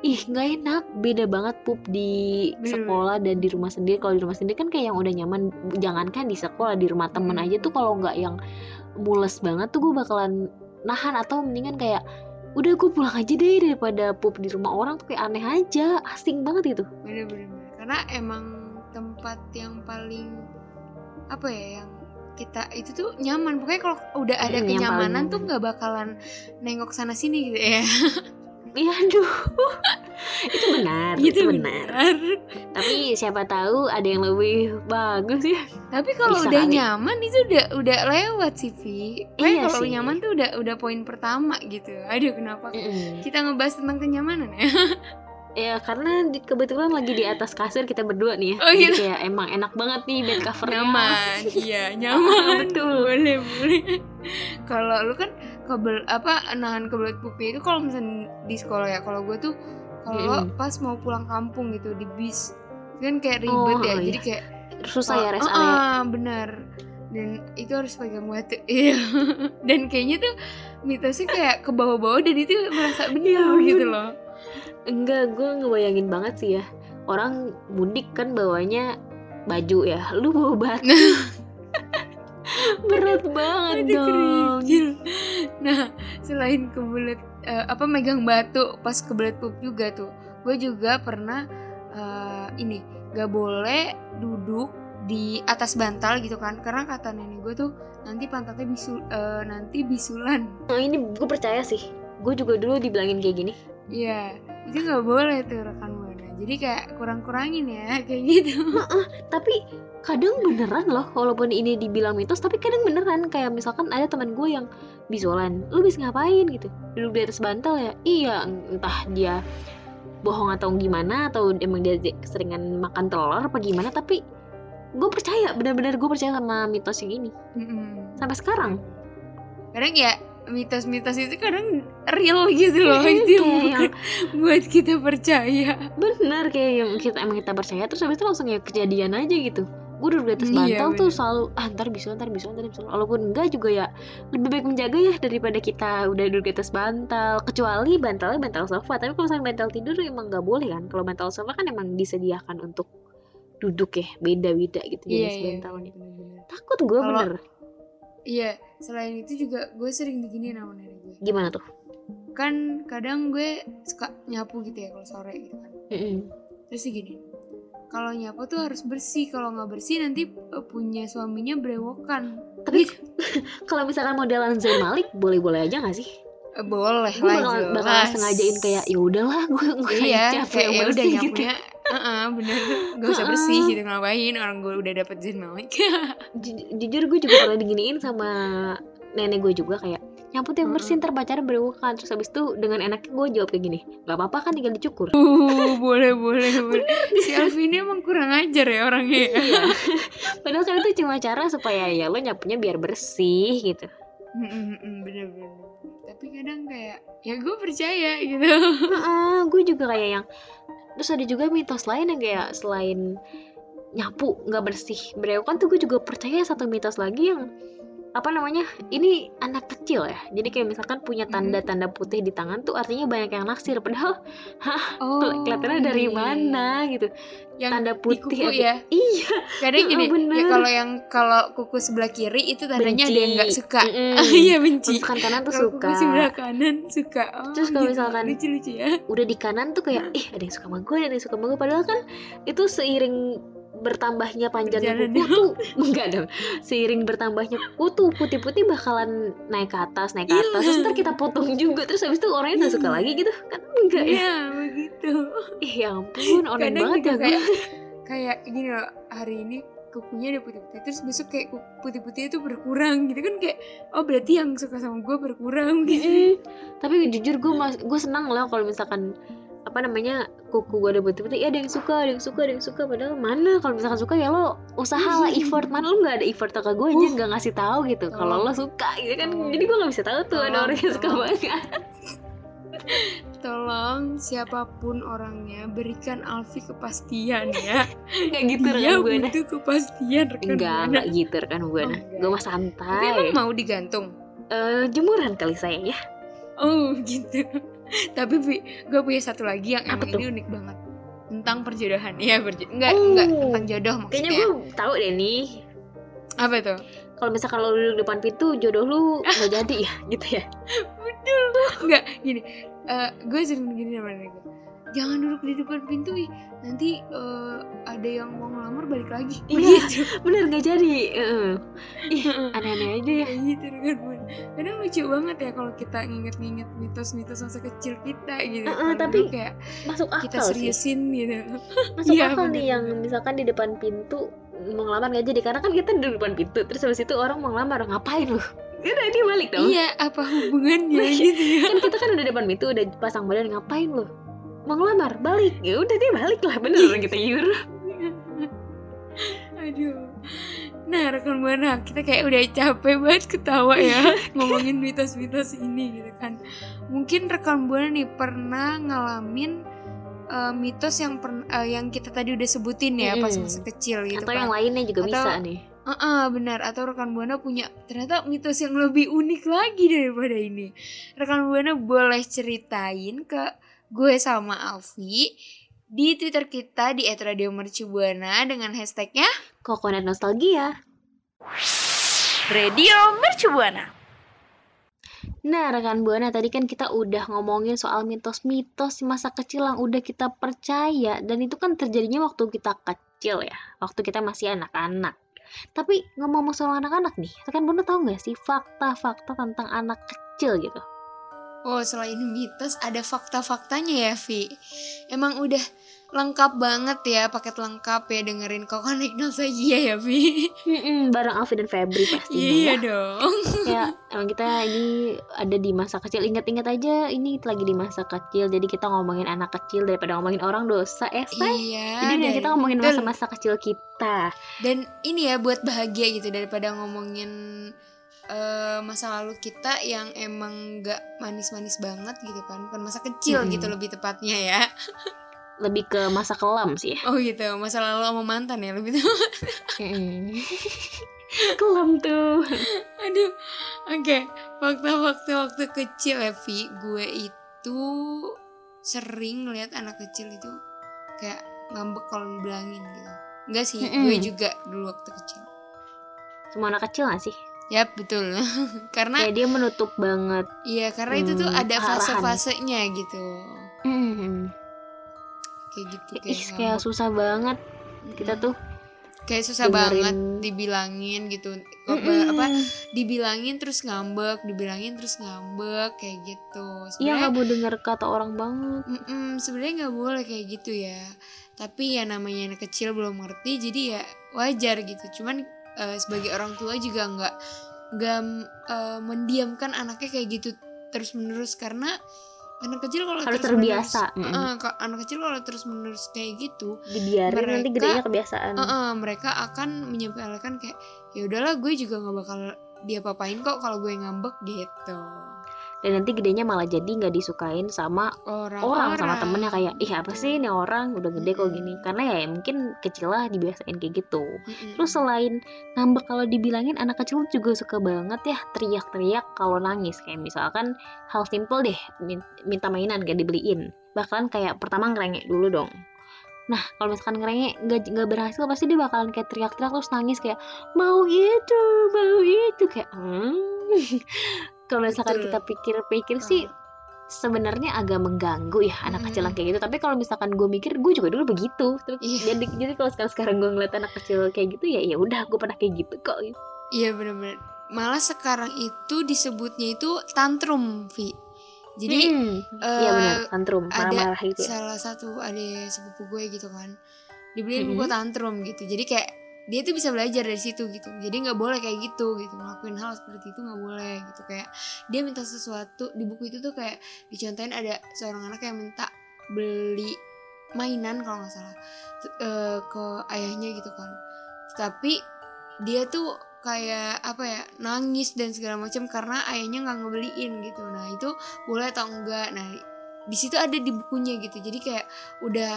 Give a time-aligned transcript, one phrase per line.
[0.00, 0.82] ih nggak enak.
[1.04, 2.72] Beda banget pup di Bener.
[2.72, 4.00] sekolah dan di rumah sendiri.
[4.00, 5.42] Kalau di rumah sendiri kan kayak yang udah nyaman.
[5.76, 7.44] Jangankan di sekolah di rumah temen Hmm.
[7.46, 8.40] aja tuh kalau nggak yang
[8.96, 10.48] mules banget tuh gue bakalan
[10.88, 11.14] nahan.
[11.20, 12.02] Atau mendingan kayak
[12.56, 14.96] udah gue pulang aja deh daripada pup di rumah orang.
[14.96, 16.00] Tuh kayak aneh aja.
[16.08, 17.64] Asing banget itu Bener bener bener.
[17.76, 18.44] Karena emang
[18.96, 20.32] tempat yang paling
[21.28, 21.90] apa ya yang
[22.36, 23.58] kita itu tuh nyaman.
[23.58, 26.08] Pokoknya kalau udah ada Mm, yang paling kenyamanan tuh nggak bakalan
[26.60, 27.82] nengok sana sini gitu ya.
[28.76, 29.30] Iya aduh
[30.46, 31.86] itu benar itu, benar.
[32.76, 36.76] tapi siapa tahu ada yang lebih bagus ya Tapi kalau udah kali.
[36.76, 39.24] nyaman itu udah udah lewat sih, Vi.
[39.38, 41.88] Iya kalau nyaman tuh udah udah poin pertama gitu.
[42.04, 43.24] Aduh, kenapa Mm-mm.
[43.24, 44.68] kita ngebahas tentang kenyamanan ya?
[45.56, 48.56] Ya karena di- kebetulan lagi di atas kasur kita berdua nih ya.
[48.58, 48.90] Oh, Jadi iya.
[48.92, 50.74] kayak emang enak banget nih bed covernya.
[50.78, 52.92] nyaman iya nyaman betul.
[53.02, 53.82] boleh boleh
[54.64, 55.30] kalau lu kan
[55.64, 59.54] kebel apa nahan kebelet pupi itu kalau misalnya di sekolah ya kalau gue tuh
[60.02, 60.54] kalau Mm-mm.
[60.54, 62.52] pas mau pulang kampung gitu di bis
[62.98, 64.04] kan kayak ribet Oh, ya iya.
[64.04, 64.42] jadi kayak
[64.84, 65.72] Susah ya rest Ah, area.
[65.72, 66.48] ah, benar
[67.08, 68.98] dan itu harus pegang batu iya
[69.62, 70.34] dan kayaknya tuh
[70.82, 74.12] mitosnya kayak ke bawah-bawah dan itu merasa benar gitu loh
[74.86, 76.64] Enggak, gue ngebayangin banget sih ya.
[77.06, 78.94] Orang mudik kan bawanya
[79.44, 80.00] baju ya.
[80.20, 80.94] Lu bawa batu.
[82.88, 84.58] Berat banget Aduh, dong.
[84.62, 84.86] kerikil.
[85.60, 85.90] Nah,
[86.22, 90.10] selain kebelet eh, apa megang batu pas kebelet pup juga tuh.
[90.46, 91.44] Gue juga pernah
[91.90, 92.78] eh, ini
[93.12, 93.90] gak boleh
[94.22, 94.70] duduk
[95.06, 97.70] di atas bantal gitu kan karena kata nenek gue tuh
[98.02, 101.90] nanti pantatnya bisul eh, nanti bisulan Nah, ini gue percaya sih.
[102.22, 103.54] Gue juga dulu dibilangin kayak gini.
[103.86, 104.34] iya
[104.66, 108.60] itu nggak boleh tuh rekan buana jadi kayak kurang-kurangin ya kayak gitu
[109.32, 109.54] Tapi
[110.06, 113.26] kadang beneran loh, walaupun ini dibilang mitos, tapi kadang beneran.
[113.26, 114.70] Kayak misalkan ada teman gue yang
[115.10, 116.70] bisulan, lu bisa ngapain gitu?
[116.94, 117.92] Duduk di atas bantal ya?
[118.06, 119.42] Iya, entah dia
[120.22, 124.22] bohong atau gimana, atau emang dia keseringan makan telur apa gimana, tapi
[124.94, 127.30] gue percaya, benar-benar gue percaya sama mitos yang ini.
[127.58, 128.14] Mm-mm.
[128.14, 128.72] Sampai sekarang.
[129.74, 130.16] kadang ya
[130.46, 131.82] mitos-mitos itu kadang
[132.14, 133.92] real gitu loh itu yang kayak
[134.30, 138.46] bukan buat kita percaya Bener kayak yang kita emang kita percaya, terus habis itu langsung
[138.46, 139.66] ya kejadian aja gitu.
[139.96, 141.16] Gue duduk di atas Iya, bantal tuh bener.
[141.16, 142.84] selalu, ah ntar bisa, ntar bisa, ntar bisa.
[142.84, 143.86] Walaupun enggak juga ya,
[144.28, 147.40] lebih baik menjaga ya daripada kita udah duduk di atas bantal.
[147.48, 150.84] Kecuali bantalnya bantal sofa, tapi kalau misalnya bantal tidur emang nggak boleh kan.
[150.92, 152.84] Kalau bantal sofa kan emang disediakan untuk
[153.56, 155.90] duduk ya, beda-beda gitu iya jenis iya bantalnya.
[155.96, 156.40] bener-bener.
[156.44, 157.30] Takut gue bener.
[158.28, 161.64] iya selain itu juga gue sering diginiin sama nenek gue Gimana tuh?
[162.32, 162.52] kan
[162.84, 166.16] kadang gue suka nyapu gitu ya kalau sore gitu kan Mm-mm.
[166.68, 167.16] terus gini
[167.86, 172.98] kalau nyapu tuh harus bersih kalau nggak bersih nanti eh, punya suaminya berewokan Tapi Gitu.
[173.70, 176.08] kalau misalkan modelan Zain Malik, boleh-boleh aja gak sih?
[176.52, 177.72] Eh, boleh Gue lah bakal, jelas.
[177.78, 181.40] bakal sengajain kayak ya udahlah gue gue iya kayak yang ya udah bersih gitu.
[181.86, 182.58] Heeh, bener.
[182.98, 185.70] Gak usah bersih gitu ngapain orang gue udah dapet Zain Malik.
[186.42, 188.28] Ju- jujur gue juga pernah diginiin sama
[189.14, 192.84] nenek gue juga kayak nyapu tuh yang bersih ntar pacarnya berewokan terus habis itu dengan
[192.84, 195.08] enaknya gue jawab kayak gini nggak apa-apa kan tinggal dicukur.
[195.16, 196.84] Uh, boleh boleh boleh.
[197.24, 199.32] Si Alvin ini emang kurang ajar ya orangnya ya.
[199.32, 199.62] Iya.
[200.44, 203.88] padahal kan itu cuma cara supaya ya lo nyapunya biar bersih gitu.
[204.36, 205.52] Mm, mm, mm, bener bener.
[206.04, 208.44] Tapi kadang kayak ya gue percaya gitu.
[208.44, 210.24] Heeh, gue juga kayak yang
[210.96, 213.20] terus ada juga mitos lain yang kayak selain
[213.92, 214.98] nyapu nggak bersih.
[215.20, 217.52] Berewokan tuh gue juga percaya satu mitos lagi yang
[218.16, 220.16] apa namanya ini anak kecil ya.
[220.32, 223.76] Jadi kayak misalkan punya tanda-tanda putih di tangan tuh artinya banyak yang naksir.
[223.84, 224.24] Padahal
[225.04, 226.16] oh kelihatannya dari iya.
[226.16, 227.12] mana gitu.
[227.60, 228.80] Yang tanda putih kuku ya?
[228.88, 229.32] Iya.
[229.60, 233.48] Kadang Heeh, gini ya kalau yang kalau kuku sebelah kiri itu tandanya ada yang nggak
[233.52, 233.60] Benci.
[233.60, 233.80] suka.
[233.84, 234.14] Mm-mm.
[234.48, 234.92] iya benci.
[234.96, 235.88] Misalkan kanan tuh kalau suka.
[235.88, 237.24] kuku sebelah kanan suka.
[237.36, 237.92] Oh, Terus kalau gitu.
[237.92, 238.88] misalkan- lucu lucu ya.
[239.08, 241.44] udah di kanan tuh kayak ih ada yang suka sama gue ada yang suka sama
[241.52, 241.58] gue.
[241.60, 242.00] Padahal kan
[242.48, 243.16] itu seiring
[243.78, 245.22] bertambahnya panjangnya Berjalannya.
[245.22, 245.48] kuku tuh.
[245.84, 246.26] Enggak dong.
[246.60, 249.10] Seiring bertambahnya kuku tuh putih-putih bakalan
[249.46, 250.62] naik ke atas naik ke atas.
[250.62, 251.84] Terus ntar kita potong juga.
[251.84, 252.96] Terus habis itu orangnya udah suka Iya.
[252.96, 253.32] lagi gitu.
[253.46, 254.12] Kan enggak ya?
[254.12, 255.12] Iya begitu.
[255.60, 256.42] Ih ya ampun.
[256.60, 257.42] Kadang banget ya gue kayak
[258.08, 259.58] kayak gini loh hari ini
[259.90, 260.80] kukunya ada putih-putih.
[260.82, 261.46] Terus besok kayak
[261.80, 263.56] putih-putihnya itu berkurang gitu kan kayak
[263.90, 265.84] oh berarti yang suka sama gue berkurang.
[265.84, 266.36] Gitu
[266.76, 269.16] tapi jujur gue mas gue senang lah kalau misalkan
[269.66, 272.62] apa namanya kuku gue ada putih-putih ya ada yang suka ada yang suka ada yang
[272.62, 272.86] suka.
[272.86, 275.66] Padahal mana kalau misalkan suka ya lo usaha lah effort.
[275.68, 277.12] Mana lo nggak ada effort ke gue aja Uh.
[277.18, 278.06] nggak ngasih tahu gitu.
[278.14, 281.08] Kalau lo suka gitu kan jadi gue nggak bisa tahu tuh ada orang yang suka
[281.10, 281.40] banget
[283.44, 287.86] tolong siapa pun orangnya berikan Alfi kepastian ya.
[288.32, 290.86] Kayak gitu dia rekan gue nah butuh kepastian rekan enggak Buana.
[290.88, 292.18] enggak gitu rekan gue nah enggak.
[292.22, 294.04] gue mah tapi santai emang mau digantung?
[294.46, 295.98] Eh, jemuran kali saya ya.
[296.56, 297.42] Oh gitu
[298.12, 298.34] tapi
[298.84, 300.16] gue punya satu lagi yang Apa tuh?
[300.16, 300.76] ini unik banget
[301.26, 303.02] tentang perjodohan ya perjo enggak Oh.
[303.04, 305.42] enggak tentang jodoh kayaknya maksudnya gue tahu deh nih
[306.36, 306.78] apa tuh
[307.16, 310.44] kalau misalkan lo duduk depan pintu jodoh lu nggak jadi ya gitu ya
[311.76, 312.40] Enggak, gini.
[312.84, 314.42] eh gue sering gini sama nenek gue.
[314.96, 316.28] Jangan duduk di depan pintu ih.
[316.58, 319.38] Nanti eh, ada yang mau ngelamar balik lagi.
[319.52, 319.84] Iya.
[319.84, 320.00] Begitu.
[320.24, 320.92] bener nggak jadi
[322.08, 324.10] ih aneh-aneh aja ya gitu kan Bu.
[324.56, 328.66] Kadang lucu banget ya kalau kita nginget-nginget mitos-mitos masa kecil kita gitu.
[328.66, 331.34] Heeh, Kalau tapi kayak masuk kita akal sih seriusin gitu.
[331.94, 333.02] masuk Iya, akal nih bener, yang bener.
[333.04, 334.32] misalkan di depan pintu
[334.72, 337.52] mau ngelamar nggak jadi karena kan kita di depan pintu terus habis itu orang mau
[337.52, 338.40] ngelamar ngapain lu
[338.82, 341.12] udah dia balik dong Iya, apa hubungannya Iya.
[341.12, 341.58] gitu ya.
[341.62, 344.08] kan kita kan udah depan pintu udah pasang badan ngapain lu
[344.66, 347.46] mau ngelamar balik ya udah dia balik lah bener kita yur
[349.56, 349.96] Aduh.
[350.86, 356.38] Nah, rekan buana, kita kayak udah capek banget ketawa ya ngomongin mitos-mitos ini gitu kan.
[356.86, 359.64] Mungkin rekan buana nih pernah ngalamin
[360.28, 363.48] eh, mitos yang pern- eh, yang kita tadi udah sebutin ya pas Mm-mm.
[363.48, 364.38] masa kecil gitu atau kan.
[364.38, 366.58] yang lainnya juga Atau- bisa nih Heeh, benar.
[366.60, 370.74] Atau rekan buana punya ternyata mitos yang lebih unik lagi daripada ini.
[371.14, 373.42] Rekan buana boleh ceritain ke
[373.90, 375.34] gue sama Alfi
[375.86, 379.26] di Twitter kita di @radiomercubuana dengan hashtagnya
[379.62, 380.74] kokonat nostalgia
[382.50, 383.96] Radio Mercubuana.
[385.46, 390.30] Nah, rekan Buana tadi kan kita udah ngomongin soal mitos-mitos masa kecil yang udah kita
[390.34, 395.14] percaya dan itu kan terjadinya waktu kita kecil ya, waktu kita masih anak-anak.
[395.70, 400.82] Tapi ngomong soal anak-anak nih, rekan Buana tahu nggak sih fakta-fakta tentang anak kecil gitu?
[401.66, 404.46] Oh, selain mitos ada fakta-faktanya ya, Vi.
[405.08, 405.58] Emang udah
[406.06, 410.46] lengkap banget ya, paket lengkap ya dengerin Kokonek Nostalgia ya, Vi.
[410.62, 412.74] Mm-mm, bareng Alfi dan Febri pastinya Iya ya.
[412.78, 413.34] dong.
[413.66, 413.84] ya.
[414.08, 414.86] Emang kita ini
[415.34, 419.50] ada di masa kecil, ingat-ingat aja ini lagi di masa kecil, jadi kita ngomongin anak
[419.50, 421.26] kecil daripada ngomongin orang dosa Say?
[421.74, 421.98] Iya.
[421.98, 424.30] Jadi dan dari- kita ngomongin masa-masa kecil kita.
[424.62, 427.30] Dan ini ya buat bahagia gitu daripada ngomongin
[428.30, 432.66] eh, masa lalu kita yang emang gak manis-manis banget gitu kan.
[432.70, 433.52] Bukan masa kecil Mm-mm.
[433.54, 434.60] gitu lebih tepatnya ya.
[435.56, 437.00] Lebih ke masa kelam sih.
[437.08, 439.32] Oh gitu, masa lalu sama mantan ya lebih tepat.
[441.56, 442.44] kelam tuh.
[443.08, 443.32] Aduh,
[443.88, 444.18] oke.
[444.60, 446.68] Fakta-fakta waktu kecil ya, Vi.
[446.76, 447.80] Gue itu
[448.84, 450.52] sering ngeliat anak kecil itu
[451.24, 451.40] kayak
[451.72, 453.12] ngambek kalau dibilangin gitu.
[453.48, 454.04] Enggak sih, Mm-mm.
[454.06, 455.42] gue juga dulu waktu kecil.
[456.52, 457.36] Semua anak kecil gak sih?
[457.68, 458.30] Yap, betul.
[458.96, 460.46] karena Kayak dia menutup banget.
[460.64, 463.24] iya, karena itu tuh Hmm, ada fase-fasenya gitu.
[465.68, 466.82] Kayak gitu kayak, Ih, kayak ngambek.
[466.82, 467.58] susah banget
[468.16, 468.54] kita tuh
[469.26, 471.58] kayak susah dengerin- banget dibilangin gitu.
[471.84, 472.44] Apa, apa
[472.92, 476.66] dibilangin terus ngambek, dibilangin terus ngambek kayak gitu.
[476.96, 478.82] Iya Sebenarnya gak mau denger kata orang banget.
[478.86, 481.02] Mm-mm, sebenarnya nggak boleh kayak gitu ya.
[481.56, 484.02] tapi ya namanya anak kecil belum ngerti jadi ya
[484.34, 485.40] wajar gitu cuman
[485.76, 487.34] eh, sebagai orang tua juga nggak
[487.92, 488.20] nggak
[488.66, 490.48] eh, mendiamkan anaknya kayak gitu
[490.88, 491.88] terus menerus karena
[492.56, 494.16] anak kecil kalau terus terbiasa.
[494.16, 498.52] menerus, eh, ka- anak kecil kalau terus menerus kayak gitu dibiarin nanti Mereka- gedenya kebiasaan.
[498.54, 500.76] eh, eh, mereka akan menyampaikan kayak
[501.12, 502.38] ya udahlah gue juga nggak bakal
[502.82, 504.96] dia papain kok kalau gue ngambek gitu
[505.86, 509.54] dan nanti gedenya malah jadi nggak disukain sama orang orang sama temennya.
[509.54, 510.98] Kayak ih apa sih ini orang?
[510.98, 511.78] Udah gede kok gini.
[511.78, 514.26] Karena ya mungkin kecil lah dibiasain kayak gitu.
[514.74, 515.38] Terus selain
[515.78, 520.02] ngambek kalau dibilangin anak kecil juga suka banget ya teriak-teriak kalau nangis.
[520.02, 520.74] Kayak misalkan
[521.06, 523.70] hal simple deh min- minta mainan gak dibeliin.
[523.94, 525.70] Bakalan kayak pertama ngerengek dulu dong.
[526.50, 530.42] Nah kalau misalkan ngerengek gak, gak berhasil pasti dia bakalan kayak teriak-teriak terus nangis kayak
[530.74, 531.62] mau itu
[531.94, 532.64] mau itu.
[532.74, 534.50] Kayak hmm.
[534.66, 535.24] kalau misalkan Betul.
[535.26, 536.42] kita pikir-pikir sih
[537.06, 539.60] sebenarnya agak mengganggu ya anak kecil yang kayak gitu.
[539.62, 541.78] Tapi kalau misalkan gue mikir gue juga dulu begitu.
[541.80, 542.34] Terus Iya.
[542.34, 545.38] jadi jadi kalau sekarang sekarang gue ngeliat anak kecil kayak gitu ya ya udah gue
[545.38, 546.18] pernah kayak gitu kok.
[546.70, 547.38] Iya bener-bener.
[547.66, 551.14] Malah sekarang itu disebutnya itu tantrum Vi.
[551.76, 554.48] Jadi Hmm, eh, iya benar tantrum ada marah-marah gitu ya.
[554.48, 556.74] salah satu ada sepupu gue gitu kan.
[557.36, 557.76] Dibeliin Mm-mm.
[557.76, 558.64] buku tantrum gitu.
[558.64, 559.08] Jadi kayak
[559.46, 560.90] dia tuh bisa belajar dari situ gitu.
[560.98, 562.34] Jadi nggak boleh kayak gitu gitu.
[562.34, 564.22] Ngelakuin hal seperti itu nggak boleh gitu.
[564.26, 564.48] Kayak
[564.90, 568.90] dia minta sesuatu Di buku itu tuh kayak dicontohin ada seorang anak yang minta
[569.30, 569.94] beli
[570.54, 571.56] mainan kalau nggak salah
[572.22, 573.90] eh, ke ayahnya gitu kan.
[574.58, 574.98] Tapi
[575.62, 580.62] dia tuh kayak apa ya nangis dan segala macam karena ayahnya nggak ngebeliin gitu.
[580.66, 581.10] Nah itu
[581.46, 582.46] boleh atau enggak nah
[583.06, 584.42] di situ ada di bukunya gitu.
[584.42, 584.86] Jadi kayak
[585.22, 585.54] udah